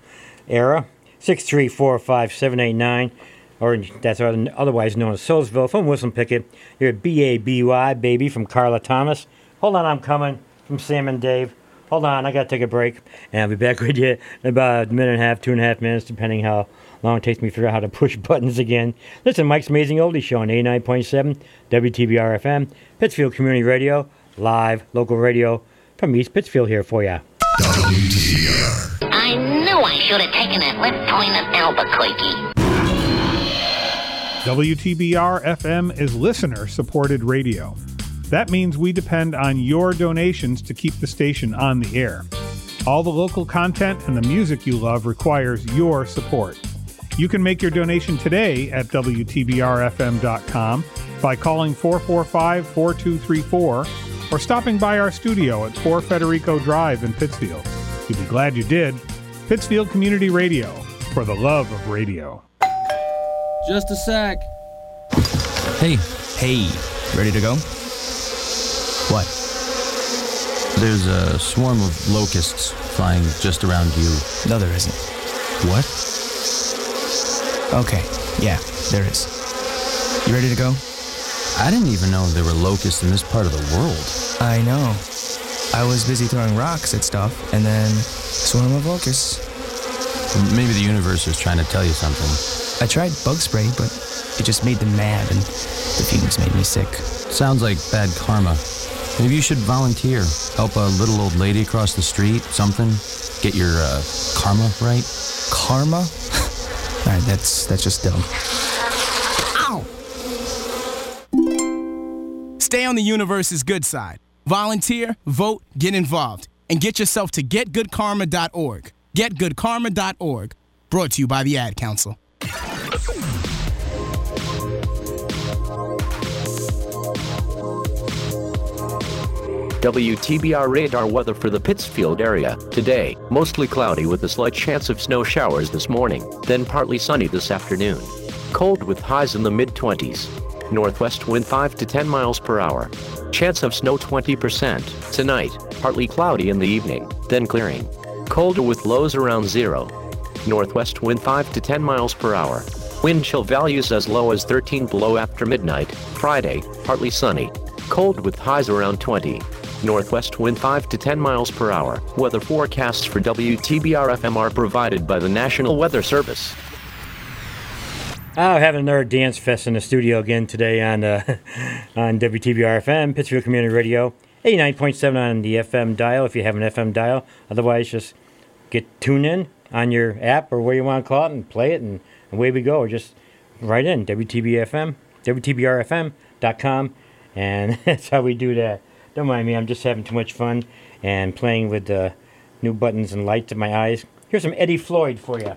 era. 0.48 0.86
Six 1.18 1.44
three 1.44 1.68
four 1.68 1.98
five 1.98 2.32
seven 2.32 2.58
eight 2.58 2.72
nine, 2.72 3.12
or 3.60 3.76
that's 3.76 4.22
otherwise 4.22 4.96
known 4.96 5.12
as 5.12 5.20
Soulsville 5.20 5.68
from 5.68 5.86
Wilson 5.86 6.10
Pickett. 6.10 6.50
You're 6.80 6.94
B 6.94 7.22
A 7.24 7.36
B 7.36 7.62
Y 7.62 7.92
baby 7.92 8.30
from 8.30 8.46
Carla 8.46 8.80
Thomas. 8.80 9.26
Hold 9.60 9.76
on, 9.76 9.84
I'm 9.84 10.00
coming 10.00 10.38
from 10.64 10.78
Sam 10.78 11.06
and 11.06 11.20
Dave. 11.20 11.52
Hold 11.90 12.04
on, 12.04 12.26
I 12.26 12.32
gotta 12.32 12.48
take 12.48 12.60
a 12.62 12.66
break, 12.66 13.00
and 13.32 13.42
I'll 13.42 13.48
be 13.48 13.54
back 13.56 13.80
with 13.80 13.96
you 13.96 14.18
in 14.42 14.48
about 14.48 14.88
a 14.88 14.92
minute 14.92 15.12
and 15.14 15.22
a 15.22 15.24
half, 15.24 15.40
two 15.40 15.52
and 15.52 15.60
a 15.60 15.64
half 15.64 15.80
minutes, 15.80 16.04
depending 16.04 16.44
how 16.44 16.66
long 17.02 17.16
it 17.16 17.22
takes 17.22 17.40
me 17.40 17.48
to 17.48 17.54
figure 17.54 17.68
out 17.68 17.72
how 17.74 17.80
to 17.80 17.88
push 17.88 18.16
buttons 18.18 18.58
again. 18.58 18.94
Listen, 19.24 19.46
Mike's 19.46 19.68
Amazing 19.70 19.98
Oldie 19.98 20.22
Show 20.22 20.40
on 20.40 20.48
89.7 20.48 21.38
WTBR 21.70 22.40
FM, 22.40 22.70
Pittsfield 22.98 23.34
Community 23.34 23.62
Radio, 23.62 24.08
live 24.36 24.84
local 24.92 25.16
radio 25.16 25.62
from 25.96 26.14
East 26.14 26.34
Pittsfield 26.34 26.68
here 26.68 26.82
for 26.82 27.02
you. 27.02 27.18
I 29.10 29.34
knew 29.34 29.78
I 29.78 29.98
should 29.98 30.20
have 30.20 30.32
taken 30.32 30.60
that 30.60 30.78
left 30.78 31.08
turn 31.08 31.30
at 31.30 31.54
Albuquerque. 31.54 32.54
WTBR 34.44 35.44
FM 35.44 36.00
is 36.00 36.14
listener 36.14 36.66
supported 36.66 37.24
radio. 37.24 37.74
That 38.30 38.50
means 38.50 38.76
we 38.76 38.92
depend 38.92 39.34
on 39.34 39.58
your 39.58 39.92
donations 39.92 40.60
to 40.62 40.74
keep 40.74 40.94
the 40.94 41.06
station 41.06 41.54
on 41.54 41.80
the 41.80 41.98
air. 41.98 42.24
All 42.86 43.02
the 43.02 43.10
local 43.10 43.44
content 43.46 44.06
and 44.06 44.16
the 44.16 44.26
music 44.28 44.66
you 44.66 44.76
love 44.76 45.06
requires 45.06 45.64
your 45.76 46.06
support. 46.06 46.58
You 47.16 47.28
can 47.28 47.42
make 47.42 47.60
your 47.62 47.70
donation 47.70 48.16
today 48.18 48.70
at 48.70 48.86
WTBRFM.com 48.86 50.84
by 51.20 51.36
calling 51.36 51.74
445 51.74 52.66
4234 52.68 53.86
or 54.30 54.38
stopping 54.38 54.78
by 54.78 54.98
our 54.98 55.10
studio 55.10 55.64
at 55.66 55.74
4 55.78 56.00
Federico 56.00 56.58
Drive 56.58 57.04
in 57.04 57.12
Pittsfield. 57.14 57.66
You'll 58.08 58.18
be 58.18 58.26
glad 58.26 58.56
you 58.56 58.64
did. 58.64 58.94
Pittsfield 59.48 59.90
Community 59.90 60.28
Radio, 60.28 60.70
for 61.12 61.24
the 61.24 61.34
love 61.34 61.70
of 61.72 61.88
radio. 61.88 62.42
Just 63.66 63.90
a 63.90 63.96
sec. 63.96 64.38
Hey, 65.80 65.96
hey, 66.36 66.68
ready 67.16 67.32
to 67.32 67.40
go? 67.40 67.56
What? 69.10 69.26
There's 70.80 71.06
a 71.06 71.38
swarm 71.38 71.80
of 71.80 72.10
locusts 72.10 72.70
flying 72.96 73.22
just 73.40 73.64
around 73.64 73.88
you. 73.96 74.10
No, 74.48 74.58
there 74.58 74.72
isn't. 74.72 74.94
What? 75.68 75.84
Okay, 77.72 78.04
yeah, 78.38 78.58
there 78.90 79.04
is. 79.04 79.26
You 80.26 80.34
ready 80.34 80.48
to 80.48 80.56
go? 80.56 80.74
I 81.58 81.70
didn't 81.70 81.88
even 81.88 82.10
know 82.10 82.26
there 82.26 82.44
were 82.44 82.52
locusts 82.52 83.02
in 83.02 83.10
this 83.10 83.22
part 83.22 83.46
of 83.46 83.52
the 83.52 83.76
world. 83.76 83.98
I 84.40 84.62
know. 84.62 84.94
I 85.74 85.84
was 85.84 86.06
busy 86.06 86.26
throwing 86.26 86.54
rocks 86.54 86.94
at 86.94 87.02
stuff, 87.02 87.52
and 87.52 87.64
then 87.64 87.90
swarm 87.90 88.72
of 88.74 88.86
locusts. 88.86 89.40
Maybe 90.54 90.72
the 90.72 90.84
universe 90.84 91.26
is 91.26 91.38
trying 91.38 91.58
to 91.58 91.64
tell 91.64 91.84
you 91.84 91.92
something. 91.92 92.30
I 92.84 92.86
tried 92.88 93.12
bug 93.24 93.38
spray, 93.38 93.68
but 93.76 93.90
it 94.38 94.44
just 94.44 94.64
made 94.64 94.76
them 94.76 94.94
mad, 94.96 95.30
and 95.30 95.40
the 95.40 96.06
fumes 96.08 96.38
made 96.38 96.54
me 96.54 96.62
sick. 96.62 96.88
Sounds 97.32 97.62
like 97.62 97.78
bad 97.90 98.10
karma. 98.16 98.56
Maybe 99.18 99.34
you 99.34 99.42
should 99.42 99.58
volunteer. 99.58 100.24
Help 100.54 100.76
a 100.76 100.88
little 101.00 101.20
old 101.20 101.34
lady 101.34 101.62
across 101.62 101.94
the 101.94 102.02
street, 102.02 102.42
something. 102.42 102.88
Get 103.42 103.54
your 103.54 103.70
uh, 103.70 104.02
karma 104.36 104.70
right. 104.80 105.04
Karma? 105.50 105.96
All 105.98 107.12
right, 107.12 107.22
that's 107.26 107.66
that's 107.66 107.82
just 107.82 108.04
dumb. 108.04 108.22
Ow! 109.66 109.84
Stay 112.58 112.84
on 112.84 112.94
the 112.94 113.02
universe's 113.02 113.62
good 113.62 113.84
side. 113.84 114.18
Volunteer, 114.46 115.16
vote, 115.26 115.62
get 115.76 115.94
involved, 115.94 116.48
and 116.70 116.80
get 116.80 116.98
yourself 116.98 117.30
to 117.32 117.42
getgoodkarma.org. 117.42 118.92
Getgoodkarma.org. 119.16 120.54
Brought 120.90 121.10
to 121.12 121.20
you 121.20 121.26
by 121.26 121.42
the 121.42 121.58
Ad 121.58 121.76
Council. 121.76 122.18
WTBR 129.88 130.68
radar 130.68 131.06
weather 131.06 131.32
for 131.32 131.48
the 131.48 131.58
Pittsfield 131.58 132.20
area. 132.20 132.56
Today, 132.70 133.16
mostly 133.30 133.66
cloudy 133.66 134.04
with 134.04 134.22
a 134.22 134.28
slight 134.28 134.52
chance 134.52 134.90
of 134.90 135.00
snow 135.00 135.24
showers 135.24 135.70
this 135.70 135.88
morning, 135.88 136.22
then 136.42 136.66
partly 136.66 136.98
sunny 136.98 137.26
this 137.26 137.50
afternoon. 137.50 137.98
Cold 138.52 138.82
with 138.82 139.00
highs 139.00 139.34
in 139.34 139.42
the 139.42 139.50
mid 139.50 139.70
20s. 139.70 140.28
Northwest 140.70 141.26
wind 141.26 141.46
5 141.46 141.74
to 141.76 141.86
10 141.86 142.06
miles 142.06 142.38
per 142.38 142.60
hour. 142.60 142.90
Chance 143.32 143.62
of 143.62 143.74
snow 143.74 143.96
20%. 143.96 145.10
Tonight, 145.10 145.52
partly 145.80 146.06
cloudy 146.06 146.50
in 146.50 146.58
the 146.58 146.68
evening, 146.68 147.10
then 147.30 147.46
clearing. 147.46 147.88
Colder 148.26 148.60
with 148.60 148.84
lows 148.84 149.14
around 149.14 149.46
zero. 149.46 149.88
Northwest 150.46 151.00
wind 151.00 151.22
5 151.22 151.50
to 151.54 151.62
10 151.62 151.82
miles 151.82 152.12
per 152.12 152.34
hour. 152.34 152.62
Wind 153.02 153.24
chill 153.24 153.42
values 153.42 153.90
as 153.90 154.06
low 154.06 154.32
as 154.32 154.44
13 154.44 154.84
below 154.84 155.16
after 155.16 155.46
midnight. 155.46 155.90
Friday, 156.20 156.60
partly 156.84 157.08
sunny. 157.08 157.50
Cold 157.88 158.20
with 158.20 158.38
highs 158.38 158.68
around 158.68 159.00
20. 159.00 159.40
Northwest 159.84 160.40
wind 160.40 160.58
5 160.58 160.88
to 160.88 160.98
10 160.98 161.20
miles 161.20 161.50
per 161.50 161.70
hour. 161.70 162.02
Weather 162.16 162.40
forecasts 162.40 163.04
for 163.04 163.20
WTBR 163.20 164.16
FM 164.16 164.36
are 164.36 164.50
provided 164.50 165.06
by 165.06 165.18
the 165.18 165.28
National 165.28 165.76
Weather 165.76 166.02
Service. 166.02 166.54
Oh, 168.36 168.56
having 168.58 168.82
another 168.82 169.02
dance 169.02 169.36
fest 169.36 169.66
in 169.66 169.74
the 169.74 169.80
studio 169.80 170.20
again 170.20 170.46
today 170.46 170.80
on 170.80 171.02
uh, 171.02 171.24
on 171.96 172.20
WTBR 172.20 172.82
FM, 172.84 173.16
Pittsfield 173.16 173.42
Community 173.42 173.74
Radio, 173.74 174.14
89.7 174.44 175.16
on 175.16 175.42
the 175.42 175.56
FM 175.56 175.96
dial 175.96 176.24
if 176.24 176.36
you 176.36 176.44
have 176.44 176.54
an 176.54 176.62
FM 176.62 176.92
dial. 176.92 177.26
Otherwise, 177.50 177.88
just 177.88 178.14
get 178.70 179.00
tuned 179.00 179.26
in 179.26 179.48
on 179.72 179.90
your 179.90 180.16
app 180.20 180.52
or 180.52 180.60
where 180.60 180.76
you 180.76 180.84
want 180.84 181.04
to 181.04 181.08
call 181.08 181.26
it 181.26 181.32
and 181.32 181.48
play 181.48 181.72
it, 181.72 181.80
and 181.80 181.98
away 182.30 182.52
we 182.52 182.62
go. 182.62 182.78
Or 182.78 182.86
just 182.86 183.14
write 183.60 183.86
in 183.86 184.06
WTBFM, 184.06 184.94
WTBRFM.com, 185.24 186.94
and 187.34 187.78
that's 187.84 188.08
how 188.10 188.22
we 188.22 188.34
do 188.34 188.54
that. 188.54 188.80
Don't 189.18 189.26
mind 189.26 189.48
me, 189.48 189.56
I'm 189.56 189.66
just 189.66 189.82
having 189.82 190.04
too 190.04 190.14
much 190.14 190.32
fun 190.32 190.62
and 191.02 191.34
playing 191.34 191.70
with 191.70 191.86
the 191.86 192.14
new 192.62 192.72
buttons 192.72 193.12
and 193.12 193.26
lights 193.26 193.50
in 193.50 193.58
my 193.58 193.76
eyes. 193.76 194.06
Here's 194.28 194.44
some 194.44 194.54
Eddie 194.56 194.76
Floyd 194.76 195.18
for 195.18 195.40
you. 195.40 195.56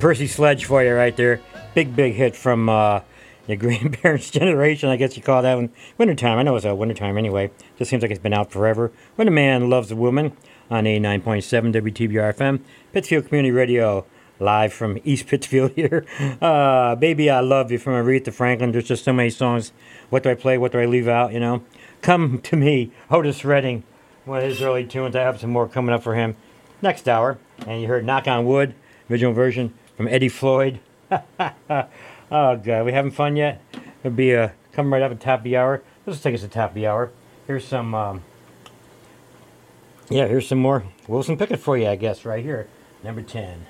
Percy 0.00 0.26
Sledge 0.26 0.64
for 0.64 0.82
you 0.82 0.94
right 0.94 1.16
there. 1.16 1.40
Big, 1.74 1.96
big 1.96 2.14
hit 2.14 2.36
from 2.36 2.68
uh, 2.68 3.00
the 3.46 3.56
grandparents' 3.56 4.30
generation, 4.30 4.88
I 4.88 4.96
guess 4.96 5.16
you 5.16 5.22
call 5.22 5.42
that 5.42 5.54
one. 5.54 5.70
Wintertime, 5.98 6.38
I 6.38 6.42
know 6.42 6.56
it's 6.56 6.64
a 6.64 6.74
wintertime 6.74 7.16
anyway. 7.16 7.50
Just 7.78 7.90
seems 7.90 8.02
like 8.02 8.10
it's 8.10 8.20
been 8.20 8.34
out 8.34 8.50
forever. 8.50 8.92
When 9.16 9.28
a 9.28 9.30
Man 9.30 9.70
Loves 9.70 9.90
a 9.90 9.96
Woman 9.96 10.36
on 10.70 10.84
89.7 10.84 11.72
WTBR 11.74 12.34
FM, 12.34 12.60
Pittsfield 12.92 13.26
Community 13.26 13.52
Radio, 13.52 14.04
live 14.38 14.72
from 14.72 14.98
East 15.04 15.26
Pittsfield 15.26 15.72
here. 15.76 16.04
Uh, 16.40 16.94
Baby, 16.96 17.30
I 17.30 17.40
Love 17.40 17.70
You 17.70 17.78
from 17.78 17.94
Aretha 17.94 18.32
Franklin. 18.32 18.72
There's 18.72 18.88
just 18.88 19.04
so 19.04 19.12
many 19.12 19.30
songs. 19.30 19.72
What 20.10 20.22
do 20.22 20.30
I 20.30 20.34
play? 20.34 20.58
What 20.58 20.72
do 20.72 20.78
I 20.78 20.86
leave 20.86 21.08
out? 21.08 21.32
You 21.32 21.40
know? 21.40 21.64
Come 22.02 22.40
to 22.42 22.56
Me, 22.56 22.92
Otis 23.10 23.44
Redding, 23.44 23.82
one 24.24 24.38
of 24.38 24.44
his 24.44 24.60
early 24.60 24.84
tunes. 24.84 25.16
I 25.16 25.22
have 25.22 25.40
some 25.40 25.50
more 25.50 25.66
coming 25.68 25.94
up 25.94 26.02
for 26.02 26.14
him 26.14 26.36
next 26.82 27.08
hour. 27.08 27.38
And 27.66 27.80
you 27.80 27.88
heard 27.88 28.04
Knock 28.04 28.28
on 28.28 28.44
Wood, 28.44 28.74
original 29.10 29.32
version 29.32 29.72
from 29.96 30.08
Eddie 30.08 30.28
Floyd. 30.28 30.80
oh 31.10 31.86
god, 32.30 32.84
we 32.84 32.92
having 32.92 33.10
fun 33.10 33.36
yet? 33.36 33.62
It'll 34.00 34.14
be 34.14 34.32
a 34.32 34.52
coming 34.72 34.92
right 34.92 35.02
up 35.02 35.10
at 35.10 35.20
top 35.20 35.40
of 35.40 35.44
the 35.44 35.56
hour. 35.56 35.82
Let's 36.04 36.20
take 36.20 36.34
us 36.34 36.42
to 36.42 36.48
top 36.48 36.70
of 36.70 36.74
the 36.74 36.86
hour. 36.86 37.10
Here's 37.46 37.66
some. 37.66 37.94
Um, 37.94 38.22
yeah, 40.08 40.26
here's 40.26 40.46
some 40.46 40.58
more 40.58 40.84
Wilson 41.08 41.36
Pickett 41.36 41.58
for 41.58 41.76
you, 41.76 41.88
I 41.88 41.96
guess, 41.96 42.24
right 42.24 42.44
here, 42.44 42.68
number 43.02 43.22
ten. 43.22 43.66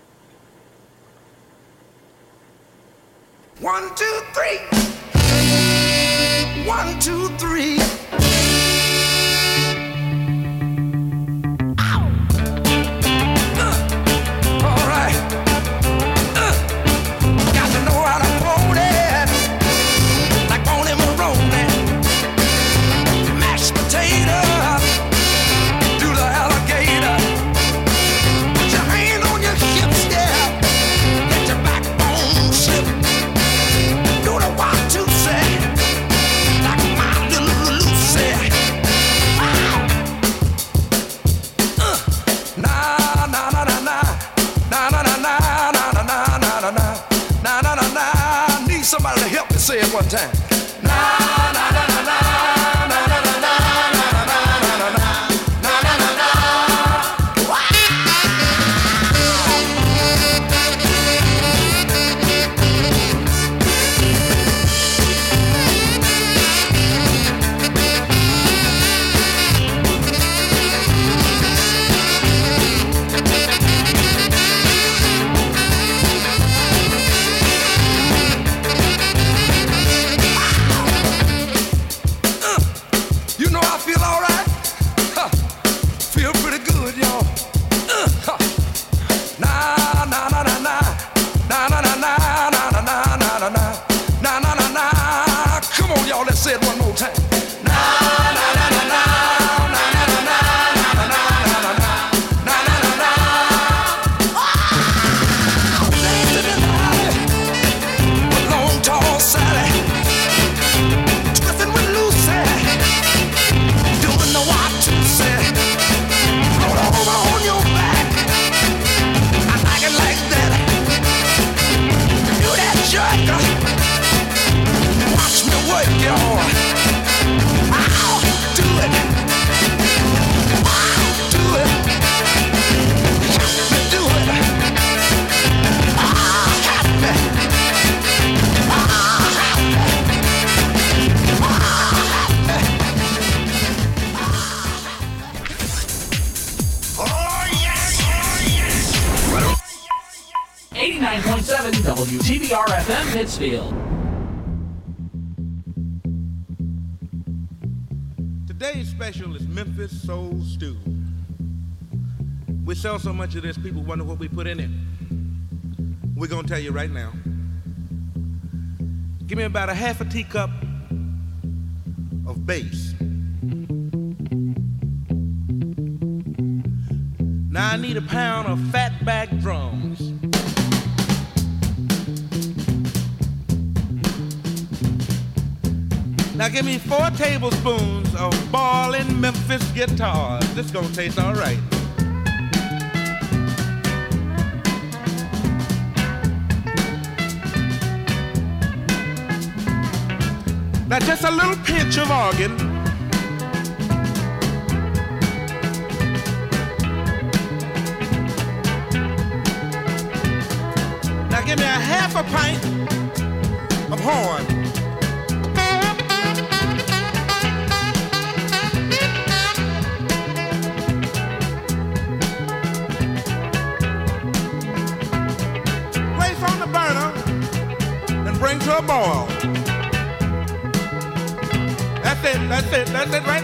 One, 3.61 3.89
two, 3.95 4.21
three. 4.35 4.59
One, 6.67 6.99
two, 7.01 7.29
three. 7.39 8.66
Say 49.67 49.81
it 49.81 49.93
one 49.93 50.05
time. 50.05 50.46
Pittsfield. 153.17 153.75
Today's 158.47 158.91
special 158.91 159.35
is 159.35 159.49
Memphis 159.49 160.03
Soul 160.03 160.39
Stew. 160.43 160.77
We 162.67 162.75
sell 162.75 162.99
so 162.99 163.15
much 163.15 163.35
of 163.35 163.43
this, 163.43 163.57
people 163.57 163.81
wonder 163.81 164.05
what 164.05 164.19
we 164.19 164.29
put 164.29 164.47
in 164.47 164.61
it. 164.61 164.69
We're 166.15 166.27
gonna 166.27 166.47
tell 166.47 166.59
you 166.59 166.73
right 166.73 166.91
now. 166.91 167.15
Give 169.27 169.39
me 169.39 169.45
about 169.45 169.71
a 169.71 169.75
half 169.75 170.03
a 170.03 170.05
teacup 170.05 170.51
of 172.27 172.45
bass. 172.45 172.93
Now 177.49 177.71
I 177.71 177.79
need 177.79 177.97
a 177.97 178.03
pound 178.03 178.49
of 178.49 178.59
fatback 178.59 179.41
drums. 179.41 180.06
Now 186.37 186.49
give 186.51 186.67
me 186.67 186.77
four 186.77 187.09
tablespoons 187.17 188.15
of 188.15 188.31
ballin' 188.53 189.19
Memphis 189.19 189.67
guitars. 189.73 190.47
This 190.55 190.71
gonna 190.71 190.89
taste 190.89 191.19
all 191.19 191.33
right. 191.33 191.59
Now 200.87 200.99
just 200.99 201.25
a 201.25 201.31
little 201.31 201.57
pinch 201.65 201.97
of 201.97 202.11
organ. 202.11 202.55
Now 211.31 211.43
give 211.47 211.59
me 211.59 211.65
a 211.65 211.81
half 211.81 212.15
a 212.15 212.23
pint 212.25 212.63
of 213.91 214.01
horn. 214.01 214.56
Let 233.07 233.23
that 233.23 233.27
right 233.29 233.36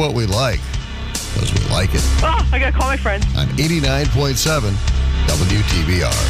what 0.00 0.14
we 0.14 0.24
like 0.24 0.60
because 1.34 1.52
we 1.52 1.60
like 1.70 1.90
it. 1.92 2.00
Oh, 2.22 2.48
I 2.52 2.58
got 2.58 2.72
to 2.72 2.78
call 2.78 2.88
my 2.88 2.96
friends. 2.96 3.26
On 3.36 3.46
89.7 3.48 4.72
WTBR. 5.26 6.29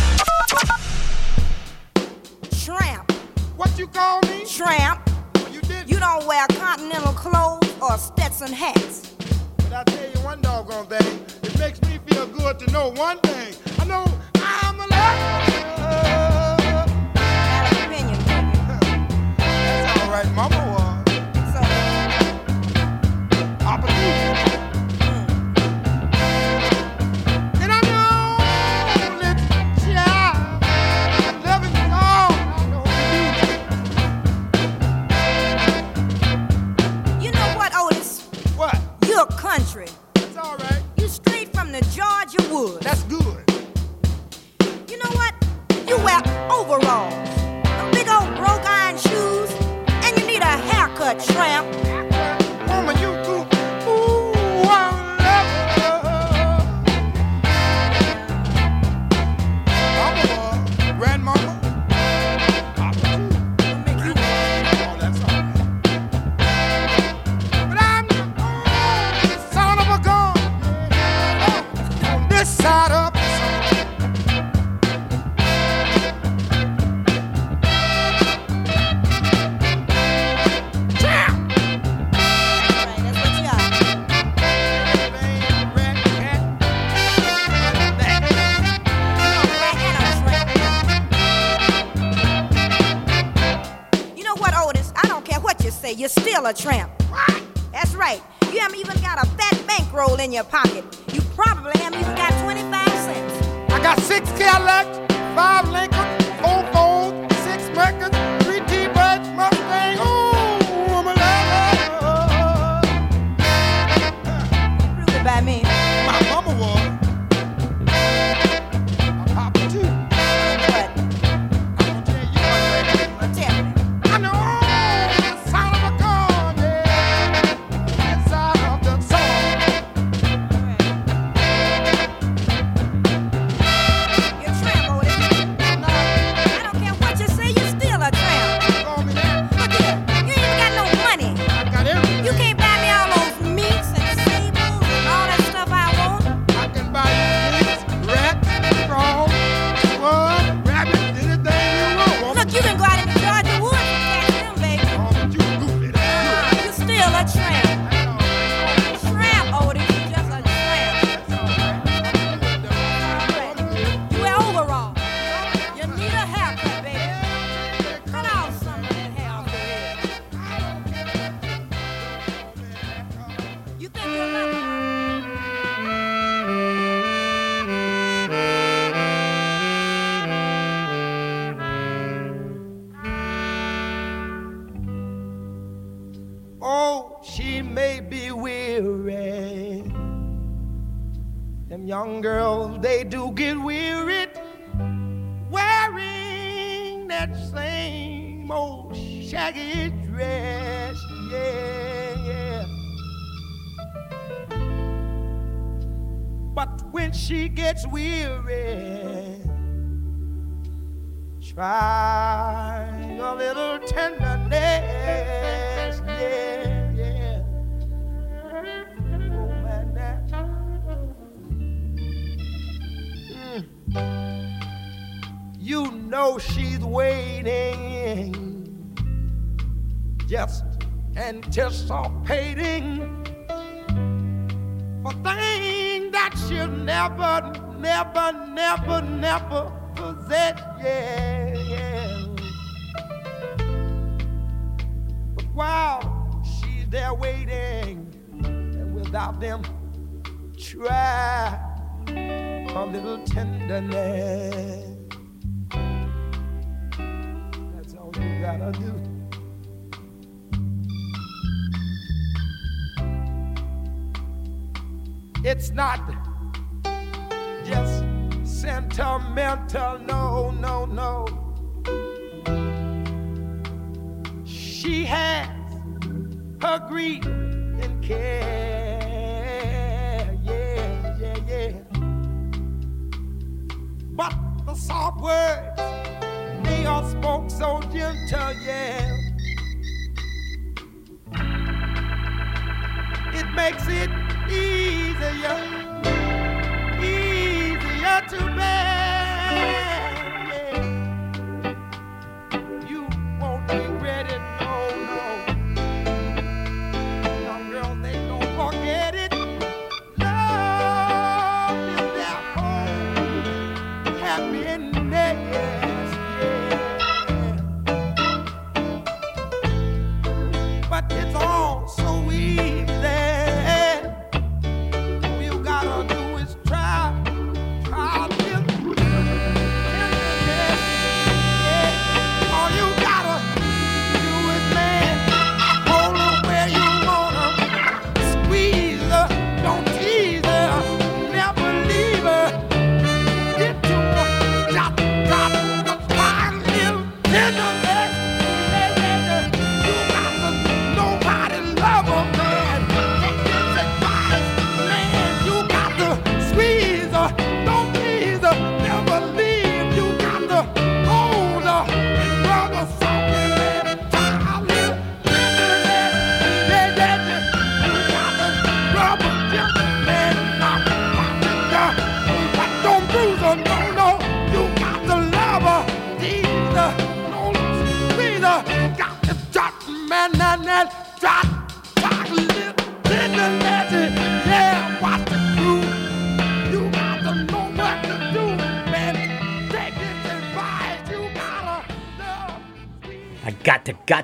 A 96.51 96.53
tramp. 96.53 96.90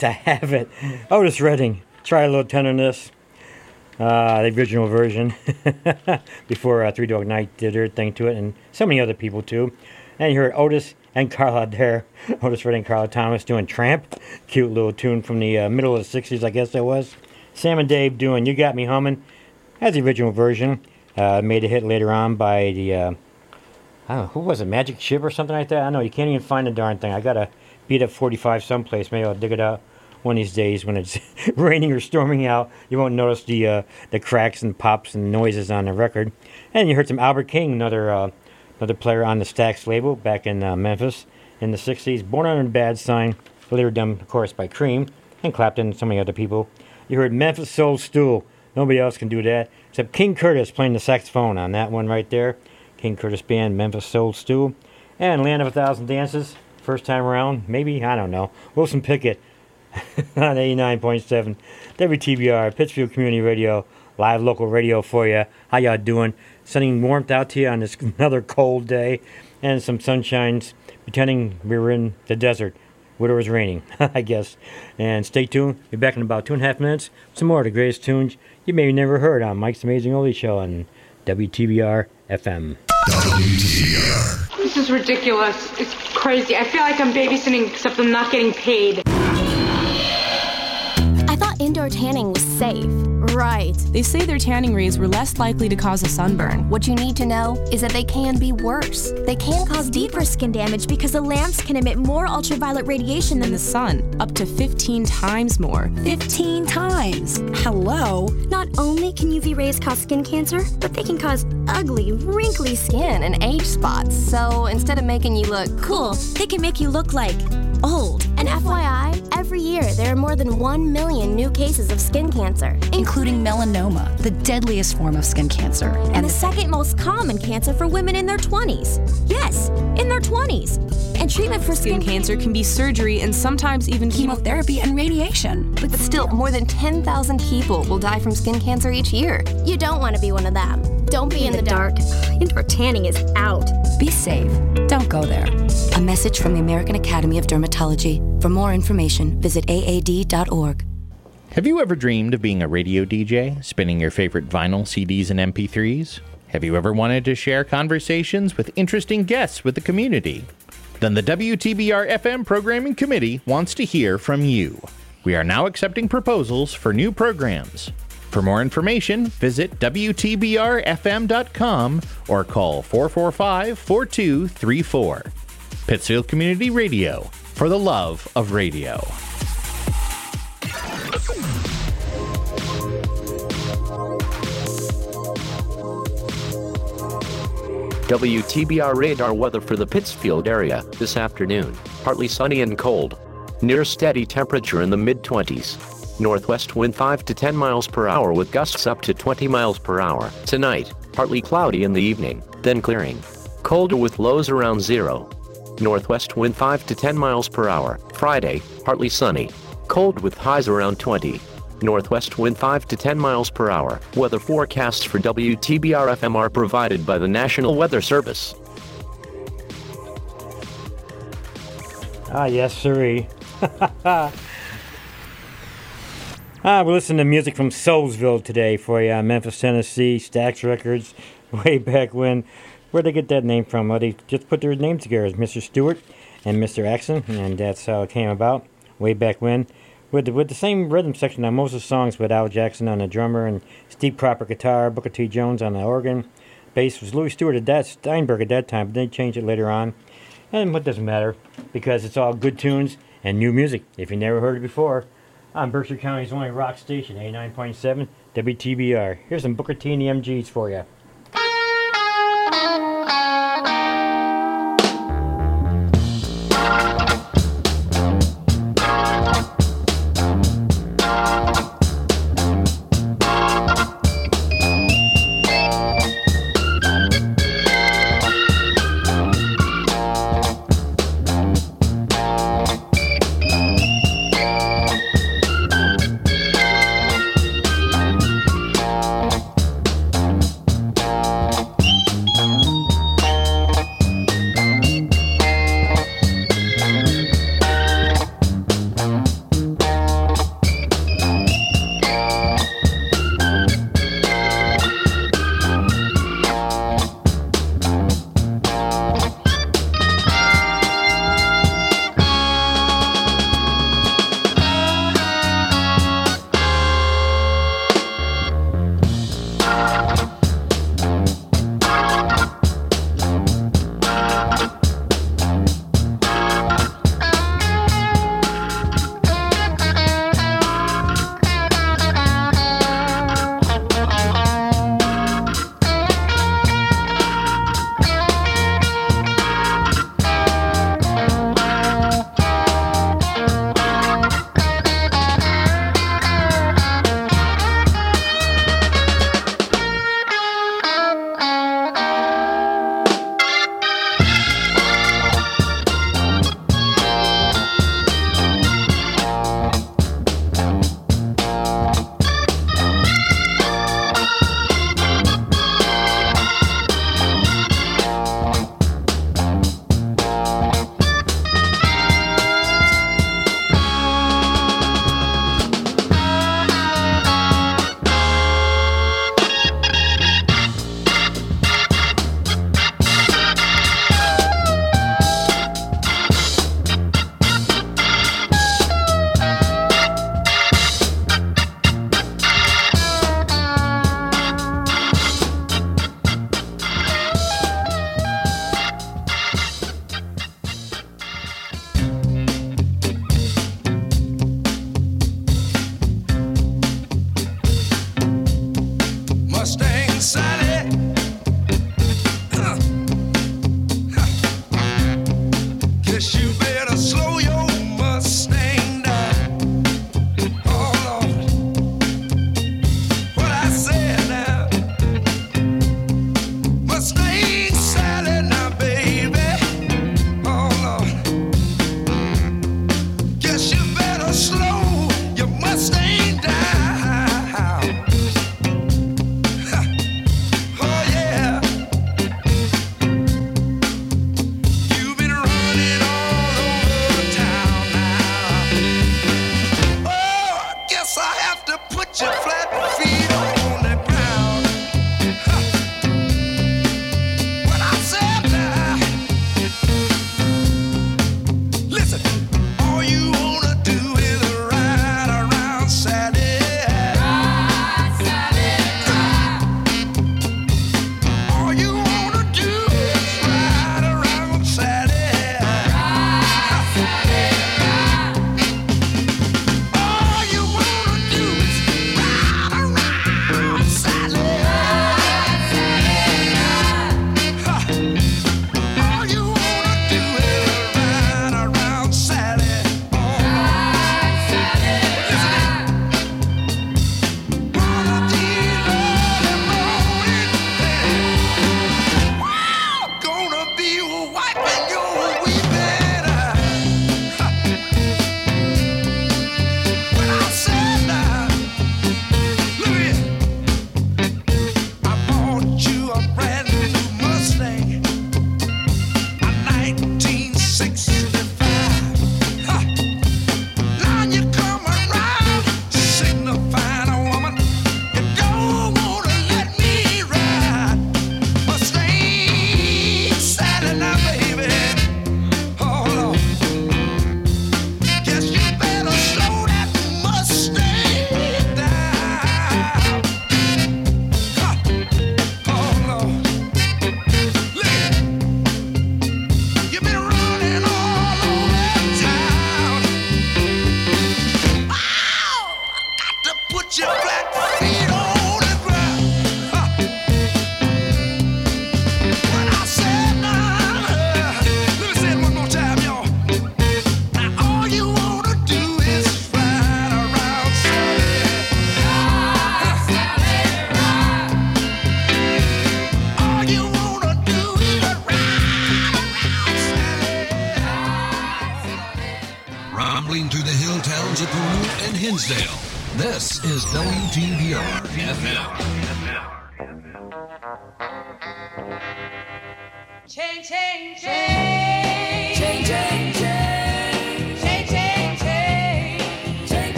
To, 0.00 0.10
have 0.10 0.52
it. 0.52 0.68
Otis 1.10 1.40
Redding, 1.40 1.82
try 2.02 2.22
a 2.22 2.28
little 2.28 2.44
tenderness. 2.44 3.10
Uh, 3.98 4.42
the 4.42 4.48
original 4.56 4.86
version 4.86 5.34
before 6.48 6.84
uh, 6.84 6.90
Three 6.90 7.06
Dog 7.06 7.26
Night 7.26 7.54
did 7.58 7.74
their 7.74 7.86
thing 7.86 8.14
to 8.14 8.28
it, 8.28 8.36
and 8.36 8.54
so 8.72 8.86
many 8.86 8.98
other 8.98 9.12
people 9.12 9.42
too. 9.42 9.72
And 10.18 10.32
you 10.32 10.40
heard 10.40 10.52
Otis 10.54 10.94
and 11.14 11.30
Carla 11.30 11.66
there, 11.66 12.06
Otis 12.42 12.64
Redding, 12.64 12.84
Carla 12.84 13.08
Thomas 13.08 13.44
doing 13.44 13.66
Tramp, 13.66 14.18
cute 14.46 14.70
little 14.70 14.92
tune 14.92 15.20
from 15.22 15.38
the 15.38 15.58
uh, 15.58 15.68
middle 15.68 15.94
of 15.94 16.10
the 16.10 16.20
'60s, 16.20 16.42
I 16.42 16.50
guess 16.50 16.70
that 16.70 16.84
was. 16.84 17.14
Sam 17.52 17.78
and 17.78 17.88
Dave 17.88 18.16
doing 18.16 18.46
You 18.46 18.54
Got 18.54 18.74
Me 18.74 18.86
Humming, 18.86 19.22
as 19.82 19.94
the 19.94 20.00
original 20.00 20.32
version, 20.32 20.80
uh, 21.16 21.42
made 21.42 21.64
a 21.64 21.68
hit 21.68 21.84
later 21.84 22.10
on 22.10 22.36
by 22.36 22.72
the 22.72 22.94
uh, 22.94 23.10
I 24.10 24.14
don't 24.14 24.22
know, 24.22 24.26
who 24.28 24.40
was 24.40 24.60
it, 24.60 24.64
Magic 24.64 25.00
Ship 25.00 25.22
or 25.22 25.30
something 25.30 25.54
like 25.54 25.68
that? 25.68 25.82
I 25.82 25.90
know, 25.90 26.00
you 26.00 26.10
can't 26.10 26.28
even 26.28 26.40
find 26.40 26.66
the 26.66 26.72
darn 26.72 26.98
thing. 26.98 27.12
I 27.12 27.20
gotta 27.20 27.48
beat 27.90 28.02
up 28.02 28.10
45 28.10 28.62
someplace. 28.62 29.10
Maybe 29.10 29.24
I'll 29.24 29.34
dig 29.34 29.50
it 29.50 29.58
out 29.58 29.80
one 30.22 30.36
of 30.36 30.40
these 30.40 30.54
days 30.54 30.84
when 30.84 30.96
it's 30.96 31.18
raining 31.56 31.90
or 31.90 31.98
storming 31.98 32.46
out. 32.46 32.70
You 32.88 32.98
won't 32.98 33.16
notice 33.16 33.42
the 33.42 33.66
uh, 33.66 33.82
the 34.12 34.20
cracks 34.20 34.62
and 34.62 34.78
pops 34.78 35.16
and 35.16 35.32
noises 35.32 35.72
on 35.72 35.86
the 35.86 35.92
record. 35.92 36.30
And 36.72 36.88
you 36.88 36.94
heard 36.94 37.08
some 37.08 37.18
Albert 37.18 37.48
King, 37.48 37.72
another 37.72 38.08
uh, 38.12 38.30
another 38.78 38.94
player 38.94 39.24
on 39.24 39.40
the 39.40 39.44
Stax 39.44 39.88
label 39.88 40.14
back 40.14 40.46
in 40.46 40.62
uh, 40.62 40.76
Memphis 40.76 41.26
in 41.60 41.72
the 41.72 41.76
60s. 41.76 42.24
Born 42.24 42.46
Under 42.46 42.64
a 42.64 42.70
Bad 42.70 42.96
Sign, 42.96 43.34
later 43.72 43.90
done, 43.90 44.12
of 44.12 44.28
course, 44.28 44.52
by 44.52 44.68
Cream 44.68 45.08
and 45.42 45.52
Clapton 45.52 45.88
and 45.88 45.96
so 45.96 46.06
many 46.06 46.20
other 46.20 46.32
people. 46.32 46.68
You 47.08 47.18
heard 47.18 47.32
Memphis 47.32 47.72
Soul 47.72 47.98
Stew. 47.98 48.44
Nobody 48.76 49.00
else 49.00 49.18
can 49.18 49.26
do 49.26 49.42
that 49.42 49.68
except 49.88 50.12
King 50.12 50.36
Curtis 50.36 50.70
playing 50.70 50.92
the 50.92 51.00
saxophone 51.00 51.58
on 51.58 51.72
that 51.72 51.90
one 51.90 52.06
right 52.06 52.30
there. 52.30 52.56
King 52.98 53.16
Curtis 53.16 53.42
Band, 53.42 53.76
Memphis 53.76 54.06
Soul 54.06 54.32
Stew, 54.32 54.76
And 55.18 55.42
Land 55.42 55.60
of 55.60 55.66
a 55.66 55.72
Thousand 55.72 56.06
Dances, 56.06 56.54
first 56.82 57.04
time 57.04 57.22
around, 57.22 57.68
maybe, 57.68 58.04
I 58.04 58.16
don't 58.16 58.30
know. 58.30 58.50
Wilson 58.74 59.02
Pickett 59.02 59.40
on 60.36 60.56
89.7 60.56 61.56
WTBR, 61.98 62.74
Pittsfield 62.74 63.12
Community 63.12 63.40
Radio, 63.40 63.84
live 64.18 64.42
local 64.42 64.66
radio 64.66 65.02
for 65.02 65.26
you. 65.26 65.44
How 65.68 65.78
y'all 65.78 65.98
doing? 65.98 66.34
Sending 66.64 67.02
warmth 67.02 67.30
out 67.30 67.50
to 67.50 67.60
you 67.60 67.68
on 67.68 67.80
this 67.80 67.96
another 68.18 68.42
cold 68.42 68.86
day 68.86 69.20
and 69.62 69.82
some 69.82 69.98
sunshines, 69.98 70.72
pretending 71.04 71.58
we 71.64 71.78
were 71.78 71.90
in 71.90 72.14
the 72.26 72.36
desert 72.36 72.74
where 73.18 73.30
it 73.30 73.34
was 73.34 73.48
raining, 73.48 73.82
I 74.00 74.22
guess. 74.22 74.56
And 74.98 75.26
stay 75.26 75.46
tuned. 75.46 75.78
Be 75.90 75.96
back 75.96 76.16
in 76.16 76.22
about 76.22 76.46
two 76.46 76.54
and 76.54 76.62
a 76.62 76.66
half 76.66 76.80
minutes. 76.80 77.10
Some 77.34 77.48
more 77.48 77.60
of 77.60 77.64
the 77.64 77.70
greatest 77.70 78.02
tunes 78.02 78.36
you 78.64 78.72
may 78.72 78.90
never 78.92 79.18
heard 79.18 79.42
on 79.42 79.58
Mike's 79.58 79.84
Amazing 79.84 80.12
Oldie 80.12 80.34
Show 80.34 80.58
on 80.58 80.86
WTBR 81.26 82.06
FM. 82.30 82.76
This 84.56 84.76
is 84.76 84.90
ridiculous. 84.90 85.56
It's 85.80 85.94
crazy. 86.14 86.56
I 86.56 86.64
feel 86.64 86.82
like 86.82 87.00
I'm 87.00 87.12
babysitting, 87.12 87.66
except 87.68 87.98
I'm 87.98 88.10
not 88.10 88.30
getting 88.30 88.52
paid. 88.52 89.02
Indoor 91.70 91.88
tanning 91.88 92.32
was 92.32 92.42
safe. 92.42 92.90
Right. 93.32 93.76
They 93.92 94.02
say 94.02 94.26
their 94.26 94.40
tanning 94.40 94.74
rays 94.74 94.98
were 94.98 95.06
less 95.06 95.38
likely 95.38 95.68
to 95.68 95.76
cause 95.76 96.02
a 96.02 96.08
sunburn. 96.08 96.68
What 96.68 96.88
you 96.88 96.96
need 96.96 97.14
to 97.18 97.24
know 97.24 97.64
is 97.70 97.80
that 97.82 97.92
they 97.92 98.02
can 98.02 98.40
be 98.40 98.50
worse. 98.50 99.12
They 99.24 99.36
can 99.36 99.64
cause 99.68 99.88
deeper 99.88 100.24
skin 100.24 100.50
damage 100.50 100.88
because 100.88 101.12
the 101.12 101.20
lamps 101.20 101.62
can 101.62 101.76
emit 101.76 101.96
more 101.96 102.26
ultraviolet 102.26 102.88
radiation 102.88 103.38
than 103.38 103.52
the 103.52 103.58
sun, 103.58 104.02
up 104.18 104.34
to 104.34 104.46
15 104.46 105.04
times 105.04 105.60
more. 105.60 105.92
15 106.02 106.66
times. 106.66 107.38
Hello? 107.62 108.26
Not 108.48 108.66
only 108.76 109.12
can 109.12 109.30
UV 109.30 109.56
rays 109.56 109.78
cause 109.78 110.00
skin 110.00 110.24
cancer, 110.24 110.62
but 110.80 110.92
they 110.92 111.04
can 111.04 111.18
cause 111.18 111.46
ugly, 111.68 112.10
wrinkly 112.10 112.74
skin 112.74 113.22
and 113.22 113.40
age 113.44 113.62
spots. 113.64 114.16
So 114.16 114.66
instead 114.66 114.98
of 114.98 115.04
making 115.04 115.36
you 115.36 115.46
look 115.46 115.80
cool, 115.80 116.14
they 116.34 116.46
can 116.46 116.60
make 116.60 116.80
you 116.80 116.88
look 116.88 117.12
like 117.12 117.36
old. 117.84 118.24
And 118.38 118.48
FYI, 118.48 119.28
every 119.36 119.60
year 119.60 119.84
there 119.94 120.12
are 120.12 120.16
more 120.16 120.36
than 120.36 120.58
1 120.58 120.92
million 120.92 121.34
new 121.34 121.50
cases 121.60 121.90
of 121.92 122.00
skin 122.00 122.32
cancer, 122.32 122.78
including 122.94 123.44
melanoma, 123.44 124.16
the 124.16 124.30
deadliest 124.30 124.96
form 124.96 125.14
of 125.14 125.22
skin 125.26 125.46
cancer. 125.46 125.90
and 126.14 126.24
the 126.24 126.30
second 126.30 126.70
most 126.70 126.96
common 126.96 127.36
cancer 127.36 127.74
for 127.74 127.86
women 127.86 128.16
in 128.16 128.24
their 128.24 128.38
20s. 128.38 128.98
Yes, 129.26 129.68
in 130.00 130.08
their 130.08 130.20
20s. 130.20 130.78
And 131.20 131.30
treatment 131.30 131.62
for 131.62 131.74
Skin 131.74 132.00
cancer 132.00 132.34
can 132.34 132.50
be 132.50 132.62
surgery 132.62 133.20
and 133.20 133.34
sometimes 133.34 133.90
even 133.90 134.10
chemotherapy 134.10 134.80
and 134.80 134.96
radiation. 134.96 135.74
But 135.74 135.92
still, 135.92 136.28
more 136.28 136.50
than 136.50 136.64
10,000 136.64 137.38
people 137.42 137.82
will 137.82 137.98
die 137.98 138.20
from 138.20 138.32
skin 138.32 138.58
cancer 138.58 138.90
each 138.90 139.12
year. 139.12 139.44
You 139.66 139.76
don't 139.76 140.00
want 140.00 140.14
to 140.16 140.20
be 140.22 140.32
one 140.32 140.46
of 140.46 140.54
them. 140.54 141.04
Don't 141.06 141.28
be 141.28 141.44
in 141.44 141.52
the 141.52 141.60
dark. 141.60 141.92
Indoor 142.40 142.62
tanning 142.62 143.04
is 143.04 143.22
out. 143.36 143.68
Be 143.98 144.10
safe. 144.10 144.50
Don't 144.88 145.10
go 145.10 145.22
there. 145.22 145.46
A 145.94 146.00
message 146.00 146.40
from 146.40 146.54
the 146.54 146.60
American 146.60 146.94
Academy 146.94 147.36
of 147.36 147.46
Dermatology. 147.46 148.16
For 148.40 148.48
more 148.48 148.72
information, 148.72 149.38
visit 149.42 149.68
aad.org. 149.68 150.89
Have 151.54 151.66
you 151.66 151.80
ever 151.80 151.96
dreamed 151.96 152.34
of 152.34 152.40
being 152.40 152.62
a 152.62 152.68
radio 152.68 153.04
DJ, 153.04 153.64
spinning 153.64 153.98
your 153.98 154.12
favorite 154.12 154.48
vinyl, 154.48 154.82
CDs, 154.82 155.30
and 155.30 155.40
MP3s? 155.52 156.20
Have 156.46 156.62
you 156.62 156.76
ever 156.76 156.92
wanted 156.92 157.24
to 157.24 157.34
share 157.34 157.64
conversations 157.64 158.56
with 158.56 158.70
interesting 158.76 159.24
guests 159.24 159.64
with 159.64 159.74
the 159.74 159.80
community? 159.80 160.44
Then 161.00 161.14
the 161.14 161.24
WTBR 161.24 162.08
FM 162.08 162.46
Programming 162.46 162.94
Committee 162.94 163.40
wants 163.46 163.74
to 163.74 163.84
hear 163.84 164.16
from 164.16 164.44
you. 164.44 164.80
We 165.24 165.34
are 165.34 165.42
now 165.42 165.66
accepting 165.66 166.08
proposals 166.08 166.72
for 166.72 166.92
new 166.92 167.10
programs. 167.10 167.90
For 168.30 168.42
more 168.42 168.62
information, 168.62 169.26
visit 169.26 169.80
WTBRFM.com 169.80 172.00
or 172.28 172.44
call 172.44 172.82
445 172.82 173.76
4234. 173.76 175.24
Pittsfield 175.88 176.28
Community 176.28 176.70
Radio, 176.70 177.22
for 177.54 177.68
the 177.68 177.78
love 177.78 178.30
of 178.36 178.52
radio. 178.52 179.02
WTBR 188.10 188.96
radar 188.96 189.32
weather 189.32 189.60
for 189.60 189.76
the 189.76 189.86
Pittsfield 189.86 190.48
area 190.48 190.82
this 190.98 191.16
afternoon. 191.16 191.72
Partly 192.02 192.26
sunny 192.26 192.60
and 192.60 192.76
cold. 192.76 193.16
Near 193.62 193.84
steady 193.84 194.26
temperature 194.26 194.82
in 194.82 194.90
the 194.90 194.96
mid 194.96 195.22
20s. 195.22 196.18
Northwest 196.18 196.74
wind 196.74 196.96
5 196.96 197.24
to 197.24 197.34
10 197.34 197.56
miles 197.56 197.86
per 197.86 198.08
hour 198.08 198.32
with 198.32 198.50
gusts 198.50 198.88
up 198.88 199.00
to 199.02 199.14
20 199.14 199.46
miles 199.46 199.78
per 199.78 200.00
hour. 200.00 200.28
Tonight, 200.44 200.92
partly 201.12 201.40
cloudy 201.40 201.84
in 201.84 201.92
the 201.92 202.02
evening, 202.02 202.42
then 202.62 202.82
clearing. 202.82 203.22
Colder 203.62 203.94
with 203.94 204.18
lows 204.18 204.48
around 204.48 204.80
zero. 204.80 205.30
Northwest 205.80 206.36
wind 206.36 206.56
5 206.56 206.86
to 206.86 206.96
10 206.96 207.16
miles 207.16 207.48
per 207.48 207.68
hour. 207.68 208.00
Friday, 208.14 208.60
partly 208.84 209.08
sunny. 209.08 209.50
Cold 209.86 210.20
with 210.20 210.36
highs 210.36 210.66
around 210.66 210.98
20. 210.98 211.40
Northwest 211.82 212.38
wind 212.38 212.58
5 212.58 212.86
to 212.88 212.96
10 212.96 213.18
miles 213.18 213.50
per 213.50 213.70
hour. 213.70 214.00
Weather 214.16 214.38
forecasts 214.38 215.04
for 215.04 215.18
WTBR 215.18 216.16
FM 216.16 216.36
are 216.36 216.50
provided 216.50 217.04
by 217.04 217.18
the 217.18 217.28
National 217.28 217.74
Weather 217.74 218.00
Service. 218.00 218.54
Ah, 222.32 222.44
yes, 222.44 222.76
sirree. 222.76 223.26
ah, 224.04 224.32
we're 226.64 226.92
listening 226.92 227.18
to 227.18 227.24
music 227.24 227.56
from 227.56 227.70
Soulsville 227.70 228.44
today 228.44 228.76
for 228.76 229.02
you. 229.02 229.20
Memphis, 229.22 229.58
Tennessee, 229.58 230.18
Stax 230.18 230.62
Records, 230.62 231.12
way 231.64 231.78
back 231.78 232.14
when. 232.14 232.44
Where'd 232.90 233.06
they 233.06 233.12
get 233.12 233.28
that 233.28 233.44
name 233.44 233.64
from? 233.64 233.88
Well, 233.88 233.98
they 233.98 234.16
just 234.26 234.48
put 234.48 234.60
their 234.60 234.74
names 234.74 235.02
together 235.02 235.26
as 235.26 235.32
Mr. 235.34 235.60
Stewart 235.60 236.00
and 236.44 236.62
Mr. 236.62 236.86
Axton, 236.86 237.24
and 237.28 237.58
that's 237.58 237.86
how 237.86 238.02
it 238.02 238.10
came 238.10 238.28
about, 238.28 238.64
way 238.98 239.12
back 239.12 239.40
when. 239.40 239.66
With 240.12 240.24
the, 240.24 240.32
with 240.32 240.48
the 240.48 240.54
same 240.54 240.90
rhythm 240.90 241.14
section 241.14 241.44
on 241.44 241.54
most 241.54 241.72
of 241.72 241.80
the 241.80 241.86
songs 241.86 242.18
with 242.18 242.32
Al 242.32 242.48
Jackson 242.48 242.88
on 242.88 242.98
the 242.98 243.06
drummer 243.06 243.46
and 243.46 243.62
Steve 243.88 244.16
Cropper 244.16 244.44
guitar, 244.44 244.90
Booker 244.90 245.08
T. 245.08 245.28
Jones 245.28 245.62
on 245.62 245.74
the 245.74 245.80
organ. 245.80 246.28
Bass 246.74 247.00
was 247.00 247.14
Louis 247.14 247.30
Stewart 247.30 247.56
at 247.56 247.66
that, 247.66 247.86
Steinberg 247.86 248.42
at 248.42 248.48
that 248.48 248.68
time, 248.68 248.88
but 248.88 248.94
they 248.94 249.06
changed 249.06 249.38
it 249.38 249.44
later 249.44 249.70
on. 249.70 249.94
And 250.52 250.72
what 250.72 250.84
doesn't 250.84 251.04
matter 251.04 251.36
because 251.72 252.04
it's 252.04 252.16
all 252.16 252.34
good 252.34 252.58
tunes 252.58 252.96
and 253.22 253.38
new 253.38 253.52
music. 253.52 253.84
If 253.96 254.10
you 254.10 254.16
never 254.16 254.40
heard 254.40 254.56
it 254.56 254.60
before, 254.60 255.04
on 255.54 255.70
Berkshire 255.70 255.96
County's 255.96 256.32
only 256.32 256.50
rock 256.50 256.78
station, 256.78 257.16
89.7 257.16 258.08
WTBR. 258.34 259.18
Here's 259.28 259.42
some 259.42 259.54
Booker 259.54 259.74
T 259.74 259.92
and 259.92 260.02
the 260.02 260.06
MGs 260.06 260.48
for 260.48 260.70
you. 260.70 260.84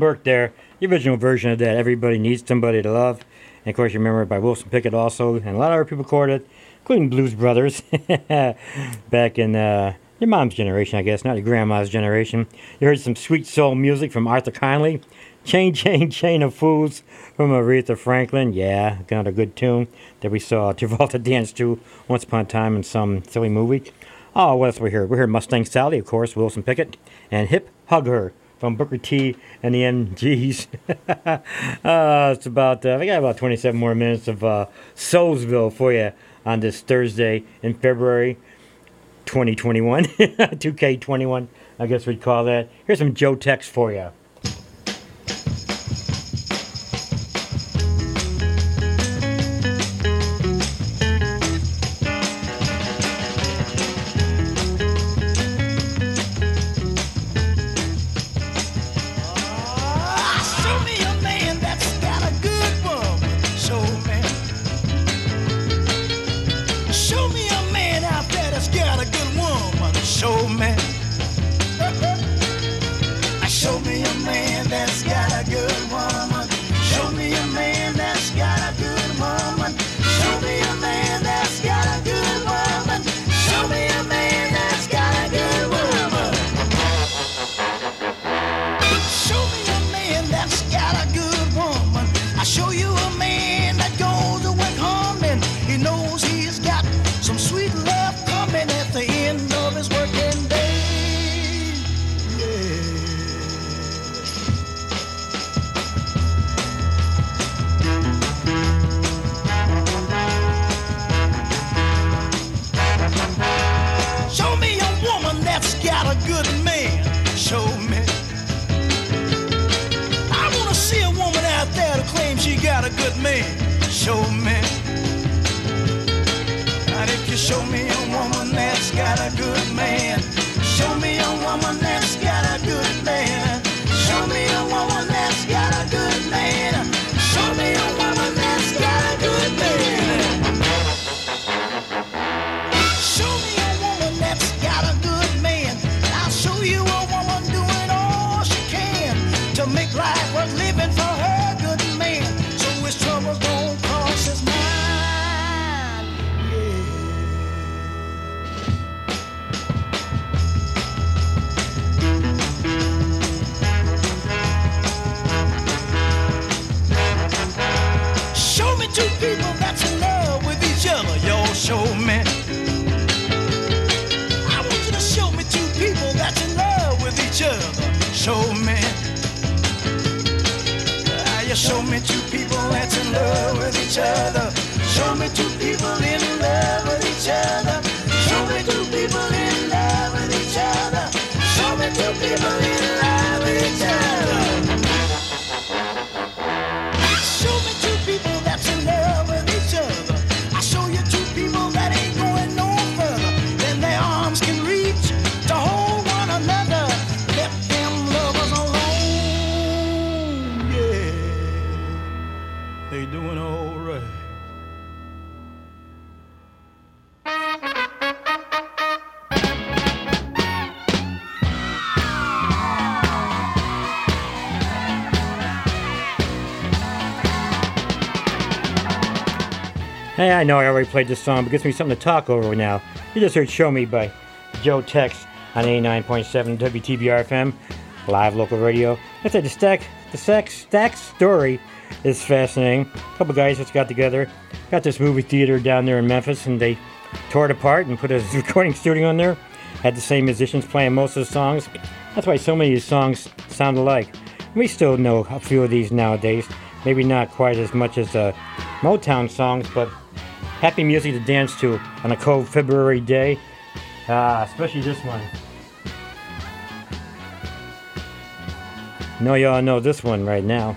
Burke 0.00 0.24
there, 0.24 0.52
the 0.80 0.86
original 0.86 1.16
version 1.16 1.50
of 1.50 1.58
that 1.60 1.76
Everybody 1.76 2.18
Needs 2.18 2.42
Somebody 2.46 2.82
to 2.82 2.90
Love. 2.90 3.24
And 3.64 3.70
of 3.72 3.76
course, 3.76 3.92
you 3.92 4.00
remember 4.00 4.24
by 4.24 4.38
Wilson 4.38 4.70
Pickett 4.70 4.94
also, 4.94 5.36
and 5.36 5.48
a 5.48 5.58
lot 5.58 5.70
of 5.70 5.74
other 5.74 5.84
people 5.84 5.98
recorded 5.98 6.42
it, 6.42 6.48
including 6.80 7.10
Blues 7.10 7.34
Brothers 7.34 7.82
back 9.10 9.38
in 9.38 9.54
uh, 9.54 9.94
your 10.18 10.28
mom's 10.28 10.54
generation, 10.54 10.98
I 10.98 11.02
guess, 11.02 11.24
not 11.24 11.36
your 11.36 11.44
grandma's 11.44 11.90
generation. 11.90 12.46
You 12.80 12.88
heard 12.88 12.98
some 12.98 13.14
sweet 13.14 13.46
soul 13.46 13.74
music 13.74 14.10
from 14.10 14.26
Arthur 14.26 14.50
Conley. 14.50 15.02
Chain, 15.44 15.72
Chain, 15.74 16.10
Chain 16.10 16.42
of 16.42 16.54
Fools 16.54 17.02
from 17.36 17.50
Aretha 17.50 17.96
Franklin. 17.96 18.52
Yeah, 18.52 19.02
got 19.06 19.26
a 19.26 19.32
good 19.32 19.56
tune 19.56 19.88
that 20.20 20.30
we 20.30 20.38
saw 20.38 20.72
Travolta 20.72 21.22
dance 21.22 21.52
to 21.54 21.80
once 22.08 22.24
upon 22.24 22.40
a 22.40 22.44
time 22.44 22.76
in 22.76 22.82
some 22.82 23.22
silly 23.24 23.48
movie. 23.48 23.92
Oh, 24.34 24.56
what 24.56 24.66
else 24.66 24.80
we 24.80 24.90
heard? 24.90 25.10
We 25.10 25.16
heard 25.16 25.30
Mustang 25.30 25.64
Sally, 25.64 25.98
of 25.98 26.06
course, 26.06 26.36
Wilson 26.36 26.62
Pickett, 26.62 26.96
and 27.30 27.48
Hip 27.48 27.68
Hug 27.86 28.06
Her 28.06 28.32
from 28.60 28.76
Booker 28.76 28.98
T 28.98 29.36
and 29.62 29.74
the 29.74 29.82
MGs. 29.82 30.68
uh, 31.84 32.34
it's 32.36 32.46
about, 32.46 32.84
uh, 32.84 32.98
I 32.98 33.06
got 33.06 33.18
about 33.18 33.38
27 33.38 33.78
more 33.78 33.94
minutes 33.94 34.28
of 34.28 34.44
uh, 34.44 34.66
Soulsville 34.94 35.72
for 35.72 35.92
you 35.92 36.12
on 36.44 36.60
this 36.60 36.82
Thursday 36.82 37.42
in 37.62 37.74
February 37.74 38.36
2021. 39.24 40.04
2K21, 40.04 41.48
I 41.78 41.86
guess 41.86 42.06
we'd 42.06 42.20
call 42.20 42.44
that. 42.44 42.68
Here's 42.86 42.98
some 42.98 43.14
Joe 43.14 43.34
Tex 43.34 43.66
for 43.66 43.90
you. 43.90 44.10
I 230.40 230.42
know 230.42 230.58
I 230.58 230.66
already 230.68 230.88
played 230.88 231.06
this 231.06 231.22
song, 231.22 231.44
but 231.44 231.50
gives 231.50 231.66
me 231.66 231.70
something 231.70 231.94
to 231.94 232.02
talk 232.02 232.30
over 232.30 232.56
now. 232.56 232.80
You 233.14 233.20
just 233.20 233.34
heard 233.34 233.50
Show 233.50 233.70
Me 233.70 233.84
by 233.84 234.10
Joe 234.62 234.80
Tex 234.80 235.26
on 235.54 235.66
89.7 235.66 236.56
WTBR 236.56 237.26
FM, 237.26 237.52
live 238.08 238.34
local 238.36 238.56
radio. 238.56 238.98
I 239.22 239.28
said 239.28 239.44
the 239.44 239.50
Stax, 239.50 239.82
the 240.12 240.16
sex, 240.16 240.64
Stax 240.64 240.96
story 241.14 241.60
is 242.04 242.24
fascinating. 242.24 242.90
A 242.94 243.18
couple 243.18 243.34
guys 243.34 243.58
just 243.58 243.74
got 243.74 243.86
together, 243.86 244.30
got 244.70 244.82
this 244.82 244.98
movie 244.98 245.20
theater 245.20 245.60
down 245.60 245.84
there 245.84 245.98
in 245.98 246.06
Memphis, 246.06 246.46
and 246.46 246.58
they 246.58 246.78
tore 247.28 247.44
it 247.44 247.50
apart 247.50 247.86
and 247.88 247.98
put 247.98 248.10
a 248.10 248.24
recording 248.34 248.72
studio 248.72 249.10
in 249.10 249.18
there. 249.18 249.34
Had 249.82 249.94
the 249.94 250.00
same 250.00 250.24
musicians 250.24 250.64
playing 250.64 250.94
most 250.94 251.18
of 251.18 251.26
the 251.26 251.30
songs. 251.30 251.68
That's 252.14 252.26
why 252.26 252.36
so 252.36 252.56
many 252.56 252.70
of 252.70 252.76
these 252.76 252.84
songs 252.86 253.28
sound 253.48 253.76
alike. 253.76 254.14
We 254.54 254.68
still 254.68 254.96
know 254.96 255.26
a 255.28 255.38
few 255.38 255.62
of 255.62 255.68
these 255.68 255.92
nowadays. 255.92 256.48
Maybe 256.86 257.04
not 257.04 257.30
quite 257.30 257.58
as 257.58 257.74
much 257.74 257.98
as 257.98 258.16
uh, 258.16 258.32
Motown 258.80 259.28
songs, 259.28 259.68
but 259.74 259.90
happy 260.60 260.84
music 260.84 261.12
to 261.14 261.20
dance 261.20 261.58
to 261.60 261.80
on 262.04 262.12
a 262.12 262.16
cold 262.16 262.46
February 262.46 263.00
day. 263.00 263.38
Ah, 264.08 264.44
especially 264.44 264.82
this 264.82 264.98
one. 265.04 265.20
No, 269.20 269.34
y'all 269.34 269.62
know 269.62 269.80
this 269.80 270.04
one 270.04 270.24
right 270.24 270.44
now. 270.44 270.76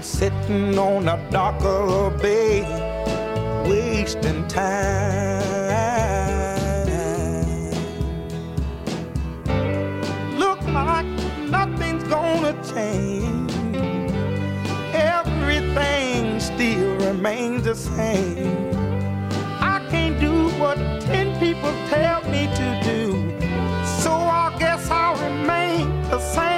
Sitting 0.00 0.78
on 0.78 1.08
a 1.08 1.16
the 1.30 2.16
bay, 2.22 2.62
wasting 3.68 4.46
time. 4.46 5.42
Look 10.38 10.62
like 10.68 11.06
nothing's 11.50 12.04
gonna 12.04 12.54
change. 12.72 13.52
Everything 14.94 16.40
still 16.40 16.96
remains 16.98 17.64
the 17.64 17.74
same. 17.74 18.70
I 19.60 19.84
can't 19.90 20.18
do 20.20 20.48
what 20.60 20.76
ten 21.02 21.38
people 21.40 21.72
tell 21.88 22.22
me 22.30 22.46
to 22.46 22.80
do, 22.84 23.36
so 24.00 24.12
I 24.12 24.54
guess 24.58 24.88
I'll 24.90 25.16
remain 25.16 26.02
the 26.02 26.20
same. 26.20 26.57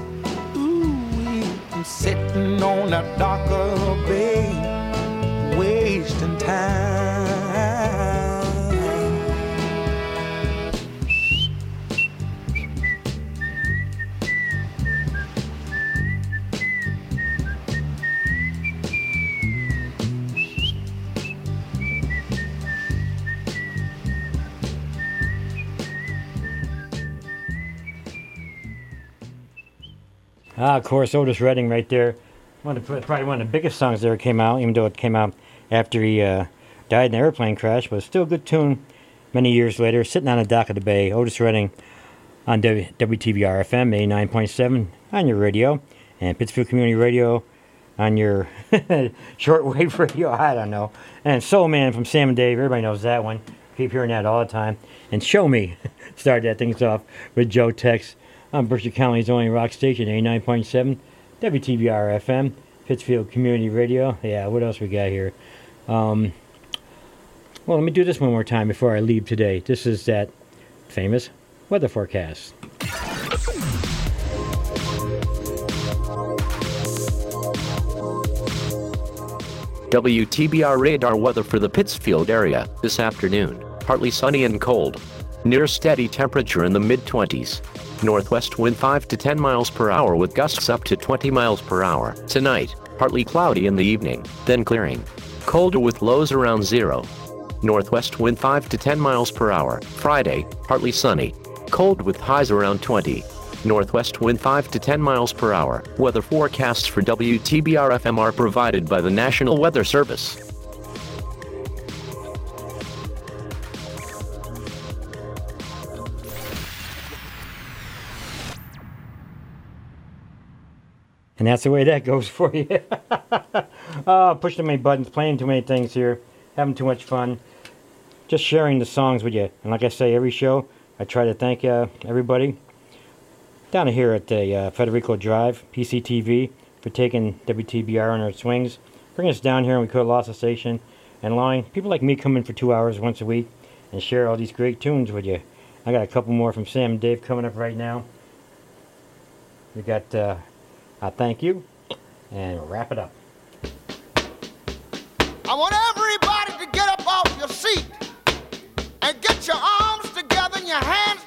Sitting 2.01 2.63
on 2.63 2.89
the 2.89 3.01
dock 3.19 3.47
of 3.51 4.07
bay, 4.07 4.49
wasting 5.55 6.35
time. 6.39 7.00
Ah, 30.63 30.77
of 30.77 30.83
course, 30.83 31.15
Otis 31.15 31.41
Redding 31.41 31.69
right 31.69 31.89
there. 31.89 32.15
One 32.61 32.77
of 32.77 32.85
the, 32.85 33.01
probably 33.01 33.25
one 33.25 33.41
of 33.41 33.47
the 33.47 33.51
biggest 33.51 33.79
songs 33.79 34.01
that 34.01 34.07
ever 34.07 34.15
came 34.15 34.39
out, 34.39 34.61
even 34.61 34.75
though 34.75 34.85
it 34.85 34.95
came 34.95 35.15
out 35.15 35.33
after 35.71 36.03
he 36.03 36.21
uh, 36.21 36.45
died 36.87 37.05
in 37.05 37.15
an 37.15 37.21
airplane 37.21 37.55
crash, 37.55 37.89
but 37.89 37.95
it's 37.95 38.05
still 38.05 38.21
a 38.21 38.27
good 38.27 38.45
tune 38.45 38.85
many 39.33 39.51
years 39.51 39.79
later. 39.79 40.03
Sitting 40.03 40.29
on 40.29 40.37
the 40.37 40.45
dock 40.45 40.69
of 40.69 40.75
the 40.75 40.81
bay, 40.81 41.11
Otis 41.11 41.39
Redding 41.39 41.71
on 42.45 42.61
w- 42.61 42.87
WTBR 42.99 43.65
FM 43.65 43.89
89.7 44.07 44.85
on 45.11 45.27
your 45.27 45.37
radio, 45.37 45.81
and 46.19 46.37
Pittsfield 46.37 46.67
Community 46.67 46.93
Radio 46.93 47.43
on 47.97 48.15
your 48.15 48.47
shortwave 48.71 49.97
radio, 49.97 50.31
I 50.31 50.53
don't 50.53 50.69
know. 50.69 50.91
And 51.25 51.43
Soul 51.43 51.69
Man 51.69 51.91
from 51.91 52.05
Sam 52.05 52.29
and 52.29 52.37
Dave, 52.37 52.59
everybody 52.59 52.83
knows 52.83 53.01
that 53.01 53.23
one. 53.23 53.41
Keep 53.77 53.93
hearing 53.93 54.09
that 54.09 54.27
all 54.27 54.45
the 54.45 54.51
time. 54.51 54.77
And 55.11 55.23
Show 55.23 55.47
Me 55.47 55.77
started 56.15 56.47
that 56.47 56.59
things 56.59 56.83
off 56.83 57.01
with 57.33 57.49
Joe 57.49 57.71
Tex 57.71 58.15
on 58.53 58.65
Berkshire 58.67 58.91
County's 58.91 59.29
only 59.29 59.49
rock 59.49 59.71
station, 59.73 60.07
89.7 60.07 60.97
WTBR 61.41 62.19
FM, 62.21 62.53
Pittsfield 62.85 63.31
Community 63.31 63.69
Radio. 63.69 64.17
Yeah, 64.21 64.47
what 64.47 64.63
else 64.63 64.79
we 64.79 64.87
got 64.87 65.09
here? 65.09 65.33
Um, 65.87 66.33
well, 67.65 67.77
let 67.77 67.83
me 67.83 67.91
do 67.91 68.03
this 68.03 68.19
one 68.19 68.31
more 68.31 68.43
time 68.43 68.67
before 68.67 68.95
I 68.95 68.99
leave 68.99 69.25
today. 69.25 69.59
This 69.59 69.85
is 69.85 70.05
that 70.05 70.29
famous 70.87 71.29
weather 71.69 71.87
forecast. 71.87 72.53
WTBR 79.91 80.79
radar 80.79 81.17
weather 81.17 81.43
for 81.43 81.59
the 81.59 81.69
Pittsfield 81.69 82.29
area 82.29 82.69
this 82.81 82.99
afternoon. 82.99 83.61
Partly 83.81 84.09
sunny 84.09 84.45
and 84.45 84.61
cold. 84.61 85.01
Near 85.43 85.67
steady 85.67 86.07
temperature 86.07 86.63
in 86.63 86.71
the 86.71 86.79
mid 86.79 87.01
20s. 87.01 87.61
Northwest 88.03 88.57
wind 88.57 88.75
5 88.77 89.07
to 89.09 89.17
10 89.17 89.39
miles 89.39 89.69
per 89.69 89.91
hour 89.91 90.15
with 90.15 90.33
gusts 90.33 90.69
up 90.69 90.83
to 90.85 90.95
20 90.95 91.29
miles 91.29 91.61
per 91.61 91.83
hour. 91.83 92.13
Tonight, 92.27 92.75
partly 92.97 93.23
cloudy 93.23 93.67
in 93.67 93.75
the 93.75 93.85
evening, 93.85 94.25
then 94.45 94.65
clearing. 94.65 95.03
Colder 95.45 95.79
with 95.79 96.01
lows 96.01 96.31
around 96.31 96.63
zero. 96.63 97.03
Northwest 97.61 98.19
wind 98.19 98.39
5 98.39 98.69
to 98.69 98.77
10 98.77 98.99
miles 98.99 99.29
per 99.29 99.51
hour. 99.51 99.79
Friday, 99.81 100.47
partly 100.63 100.91
sunny. 100.91 101.35
Cold 101.69 102.01
with 102.01 102.17
highs 102.17 102.49
around 102.49 102.81
20. 102.81 103.23
Northwest 103.65 104.19
wind 104.19 104.41
5 104.41 104.71
to 104.71 104.79
10 104.79 104.99
miles 104.99 105.31
per 105.31 105.53
hour. 105.53 105.83
Weather 105.99 106.23
forecasts 106.23 106.87
for 106.87 107.03
WTBR 107.03 107.99
FM 107.99 108.17
are 108.17 108.31
provided 108.31 108.89
by 108.89 108.99
the 108.99 109.11
National 109.11 109.57
Weather 109.57 109.83
Service. 109.83 110.50
And 121.41 121.47
that's 121.47 121.63
the 121.63 121.71
way 121.71 121.83
that 121.85 122.03
goes 122.03 122.27
for 122.27 122.55
you. 122.55 122.67
oh, 124.05 124.37
pushing 124.39 124.57
too 124.57 124.67
many 124.67 124.77
buttons, 124.77 125.09
playing 125.09 125.39
too 125.39 125.47
many 125.47 125.61
things 125.61 125.91
here, 125.91 126.21
having 126.55 126.75
too 126.75 126.85
much 126.85 127.03
fun. 127.03 127.39
Just 128.27 128.43
sharing 128.43 128.77
the 128.77 128.85
songs 128.85 129.23
with 129.23 129.33
you. 129.33 129.49
And 129.63 129.71
like 129.71 129.81
I 129.81 129.87
say, 129.87 130.13
every 130.13 130.29
show, 130.29 130.67
I 130.99 131.05
try 131.05 131.25
to 131.25 131.33
thank 131.33 131.65
uh, 131.65 131.87
everybody 132.05 132.59
down 133.71 133.87
here 133.87 134.13
at 134.13 134.27
the 134.27 134.55
uh, 134.55 134.69
Federico 134.69 135.15
Drive, 135.15 135.63
PCTV, 135.73 136.51
for 136.79 136.91
taking 136.91 137.39
WTBR 137.47 138.11
on 138.11 138.21
our 138.21 138.33
swings, 138.33 138.77
bringing 139.15 139.31
us 139.31 139.39
down 139.39 139.63
here 139.63 139.73
and 139.73 139.81
we 139.81 139.87
could 139.87 139.97
have 139.97 140.05
lost 140.05 140.27
the 140.27 140.35
station, 140.35 140.79
and 141.23 141.33
allowing 141.33 141.63
people 141.63 141.89
like 141.89 142.03
me 142.03 142.15
come 142.15 142.37
in 142.37 142.43
for 142.43 142.53
two 142.53 142.71
hours 142.71 142.99
once 142.99 143.19
a 143.19 143.25
week 143.25 143.47
and 143.91 144.03
share 144.03 144.27
all 144.27 144.37
these 144.37 144.51
great 144.51 144.79
tunes 144.79 145.11
with 145.11 145.25
you. 145.25 145.41
I 145.87 145.91
got 145.91 146.03
a 146.03 146.07
couple 146.07 146.33
more 146.33 146.53
from 146.53 146.67
Sam 146.67 146.91
and 146.91 147.01
Dave 147.01 147.23
coming 147.23 147.45
up 147.45 147.55
right 147.55 147.75
now. 147.75 148.03
We 149.73 149.81
got 149.81 150.13
uh, 150.13 150.35
I 151.03 151.09
Thank 151.09 151.41
You, 151.41 151.63
and 152.31 152.69
wrap 152.69 152.91
it 152.91 152.99
up. 152.99 153.11
I 155.45 155.55
want 155.55 155.73
everybody 155.89 156.63
to 156.63 156.71
get 156.71 156.87
up 156.89 157.07
off 157.07 157.35
your 157.39 157.47
seat 157.47 157.85
and 159.01 159.19
get 159.19 159.47
your 159.47 159.57
arms 159.57 160.11
together 160.11 160.59
and 160.59 160.67
your 160.67 160.77
hands 160.77 161.20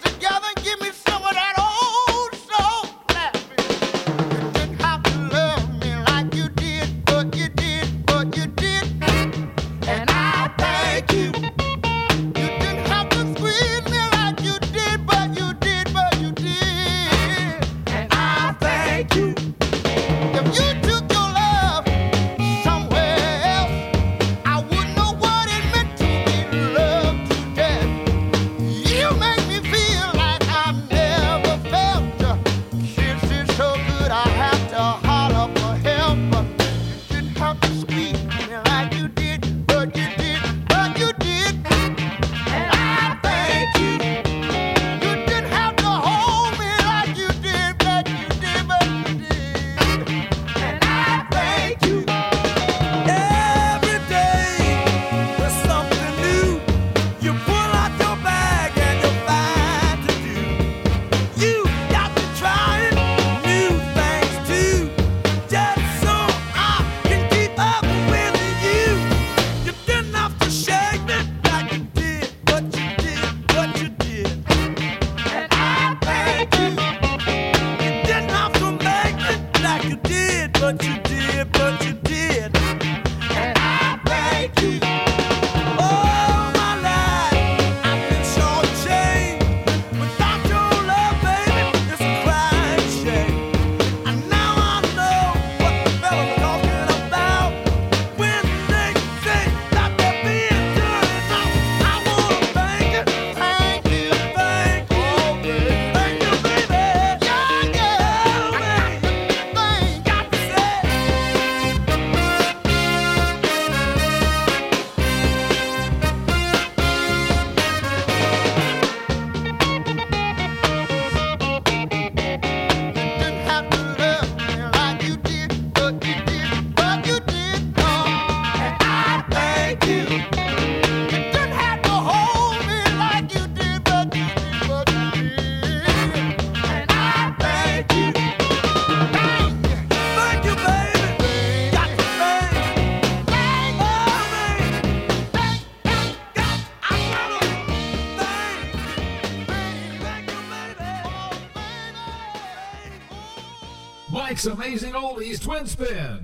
amazing 154.46 154.92
oldies 154.92 155.40
twin 155.40 155.66
spin. 155.66 156.23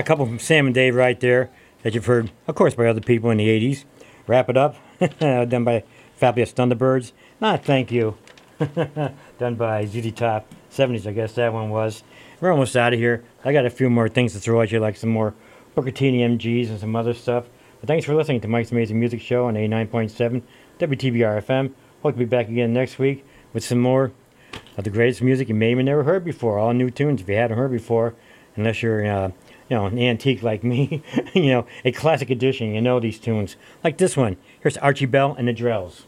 a 0.00 0.02
couple 0.02 0.24
from 0.24 0.38
Sam 0.38 0.66
and 0.66 0.74
Dave 0.74 0.94
right 0.94 1.20
there 1.20 1.50
that 1.82 1.94
you've 1.94 2.06
heard, 2.06 2.30
of 2.48 2.54
course, 2.54 2.74
by 2.74 2.86
other 2.86 3.02
people 3.02 3.30
in 3.30 3.36
the 3.36 3.48
80s. 3.48 3.84
Wrap 4.26 4.48
It 4.48 4.56
Up, 4.56 4.76
done 5.20 5.64
by 5.64 5.84
Fabulous 6.16 6.52
Thunderbirds. 6.52 7.12
Not 7.38 7.60
ah, 7.60 7.62
Thank 7.62 7.92
You, 7.92 8.16
done 9.38 9.54
by 9.56 9.84
ZZ 9.84 10.12
Top, 10.12 10.46
70s, 10.70 11.06
I 11.06 11.12
guess 11.12 11.34
that 11.34 11.52
one 11.52 11.68
was. 11.68 12.02
We're 12.40 12.50
almost 12.50 12.76
out 12.76 12.94
of 12.94 12.98
here. 12.98 13.24
I 13.44 13.52
got 13.52 13.66
a 13.66 13.70
few 13.70 13.90
more 13.90 14.08
things 14.08 14.32
to 14.32 14.40
throw 14.40 14.62
at 14.62 14.72
you, 14.72 14.80
like 14.80 14.96
some 14.96 15.10
more 15.10 15.34
Booker 15.74 15.90
T 15.90 16.22
and 16.22 16.40
MGs 16.40 16.70
and 16.70 16.80
some 16.80 16.96
other 16.96 17.12
stuff. 17.12 17.44
But 17.80 17.88
thanks 17.88 18.06
for 18.06 18.14
listening 18.14 18.40
to 18.40 18.48
Mike's 18.48 18.72
Amazing 18.72 18.98
Music 18.98 19.20
Show 19.20 19.46
on 19.46 19.54
A9.7 19.54 20.42
WTBR 20.78 21.44
FM. 21.44 21.72
Hope 22.02 22.14
to 22.14 22.18
be 22.18 22.24
back 22.24 22.48
again 22.48 22.72
next 22.72 22.98
week 22.98 23.24
with 23.52 23.64
some 23.64 23.80
more 23.80 24.12
of 24.78 24.84
the 24.84 24.90
greatest 24.90 25.20
music 25.20 25.50
you 25.50 25.54
may 25.54 25.70
have 25.70 25.78
never 25.84 26.04
heard 26.04 26.24
before. 26.24 26.58
All 26.58 26.72
new 26.72 26.90
tunes 26.90 27.20
if 27.20 27.28
you 27.28 27.36
hadn't 27.36 27.58
heard 27.58 27.70
before, 27.70 28.14
unless 28.56 28.82
you're 28.82 29.06
uh, 29.06 29.30
you 29.70 29.76
know, 29.76 29.86
an 29.86 29.98
antique 29.98 30.42
like 30.42 30.64
me, 30.64 31.02
you 31.32 31.46
know, 31.46 31.66
a 31.84 31.92
classic 31.92 32.28
edition, 32.28 32.74
you 32.74 32.80
know 32.80 32.98
these 33.00 33.20
tunes. 33.20 33.56
Like 33.84 33.98
this 33.98 34.16
one. 34.16 34.36
Here's 34.60 34.76
Archie 34.78 35.06
Bell 35.06 35.34
and 35.38 35.48
the 35.48 35.54
Drells. 35.54 36.02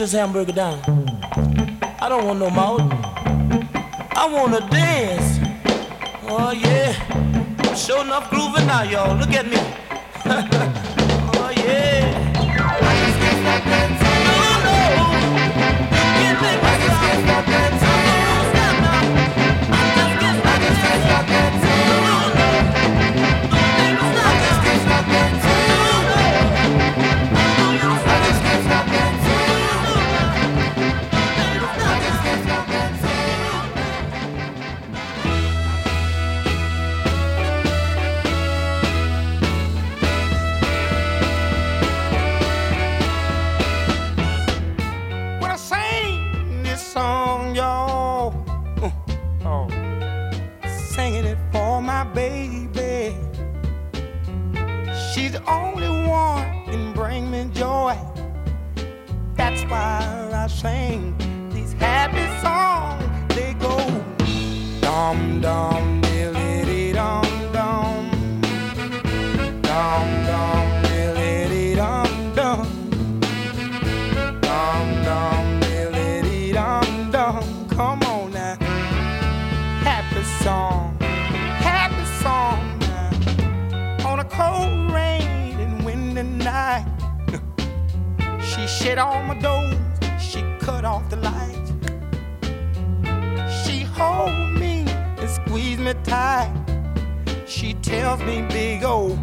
this 0.00 0.12
hamburger 0.12 0.52
down. 0.52 0.80
I 2.00 2.08
don't 2.08 2.24
want 2.24 2.38
no 2.38 2.48
mouth. 2.48 2.80
I 4.16 4.26
want 4.32 4.54
to 4.54 4.66
dance. 4.70 5.38
Oh, 6.22 6.52
yeah. 6.52 7.74
Sure 7.74 8.02
enough 8.02 8.30
grooving 8.30 8.66
now, 8.66 8.82
y'all. 8.82 9.14
Look 9.14 9.34
at 9.34 9.44
me. 9.44 9.58
oh, 11.36 11.52
yeah. 11.54 11.99
me 98.22 98.42
big 98.42 98.82
old 98.84 99.19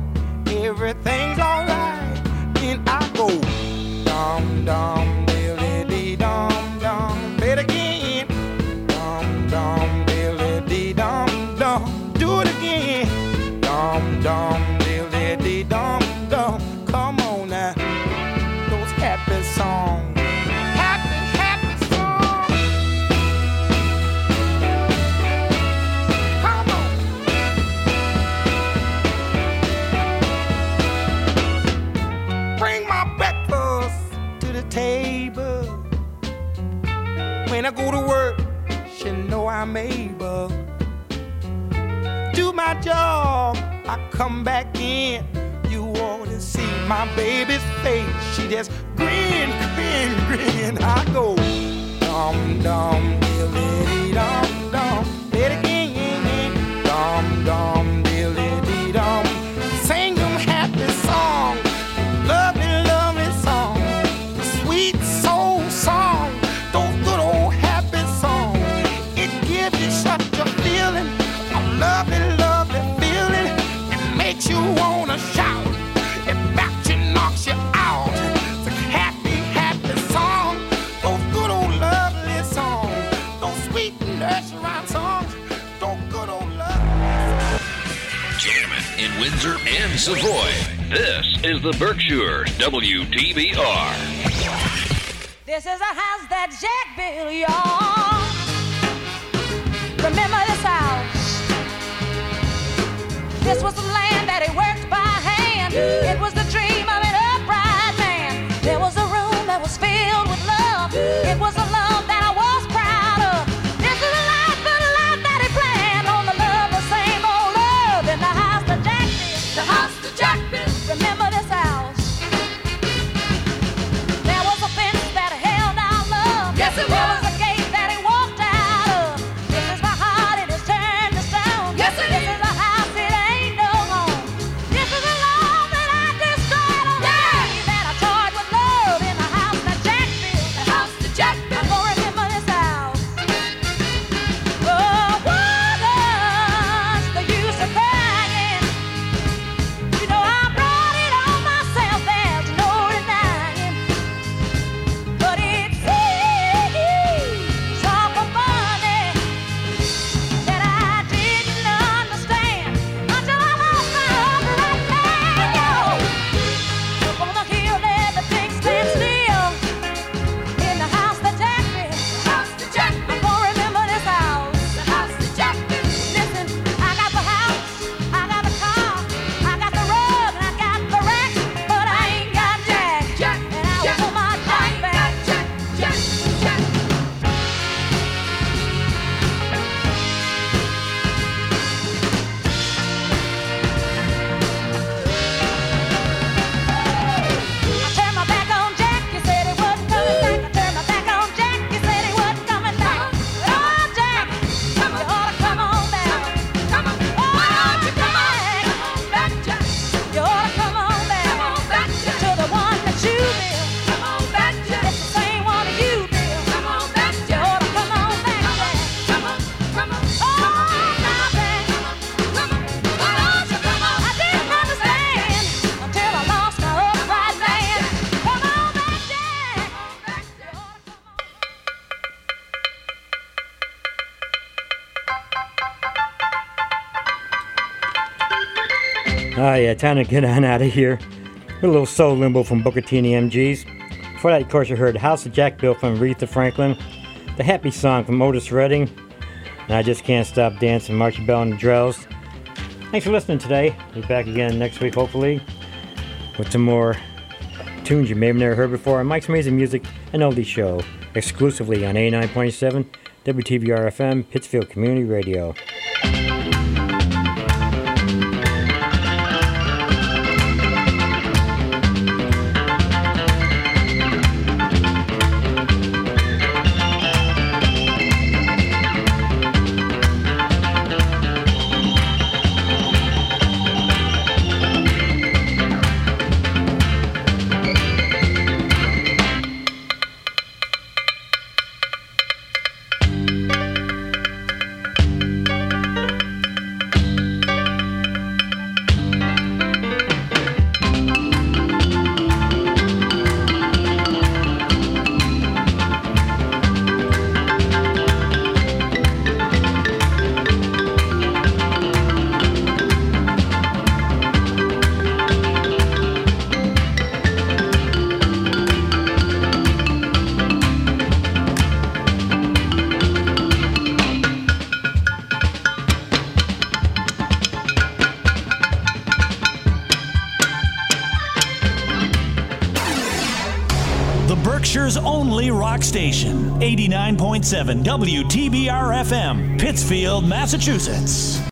Savoy. 90.08 90.54
This 90.88 91.38
is 91.44 91.62
the 91.62 91.76
Berkshire 91.78 92.46
WTBR. 92.46 93.92
This 95.46 95.66
is 95.66 95.82
a 95.82 95.84
house 95.84 96.26
that 96.30 96.58
Jack 96.62 96.96
built, 96.96 97.34
y'all. 97.34 97.97
Yeah, 239.58 239.74
time 239.74 239.96
to 239.96 240.04
get 240.04 240.24
on 240.24 240.46
out 240.46 240.62
of 240.62 240.72
here. 240.72 241.00
A 241.64 241.68
little 241.68 241.88
soul 241.88 242.16
limbo 242.16 242.44
from 242.44 242.62
Booker 242.62 242.80
T 242.80 243.00
and 243.00 243.32
the 243.32 243.38
MGs. 243.38 243.66
Before 244.14 244.30
that, 244.30 244.44
of 244.44 244.50
course, 244.50 244.70
you 244.70 244.76
heard 244.76 244.96
House 244.96 245.26
of 245.26 245.34
Jack 245.34 245.58
Built 245.58 245.80
from 245.80 245.98
Aretha 245.98 246.30
Franklin, 246.30 246.78
the 247.38 247.44
Happy 247.44 247.72
Song 247.72 248.06
from 248.06 248.22
Otis 248.22 248.52
Redding, 248.52 248.88
and 249.64 249.72
I 249.72 249.82
Just 249.82 250.04
Can't 250.04 250.28
Stop 250.28 250.60
Dancing, 250.60 251.02
Archie 251.02 251.26
Bell 251.26 251.42
and 251.42 251.54
the 251.54 251.58
Drells. 251.58 252.06
Thanks 252.92 253.08
for 253.08 253.12
listening 253.12 253.40
today. 253.40 253.76
We'll 253.94 254.04
be 254.04 254.08
back 254.08 254.28
again 254.28 254.60
next 254.60 254.80
week, 254.80 254.94
hopefully, 254.94 255.42
with 256.38 256.52
some 256.52 256.62
more 256.62 256.96
tunes 257.84 258.12
you 258.12 258.16
may 258.16 258.28
have 258.28 258.36
never 258.36 258.54
heard 258.54 258.70
before 258.70 259.00
on 259.00 259.08
Mike's 259.08 259.28
Amazing 259.28 259.56
Music 259.56 259.84
and 260.14 260.22
Oldie 260.22 260.46
Show, 260.46 260.82
exclusively 261.16 261.84
on 261.84 261.96
A9.7 261.96 262.86
WTBR 263.26 263.88
FM, 263.88 264.30
Pittsfield 264.30 264.70
Community 264.70 265.04
Radio. 265.04 265.56
987 337.48 337.84
WTBR 337.84 339.06
FM, 339.06 339.58
Pittsfield, 339.58 340.28
Massachusetts. 340.28 341.37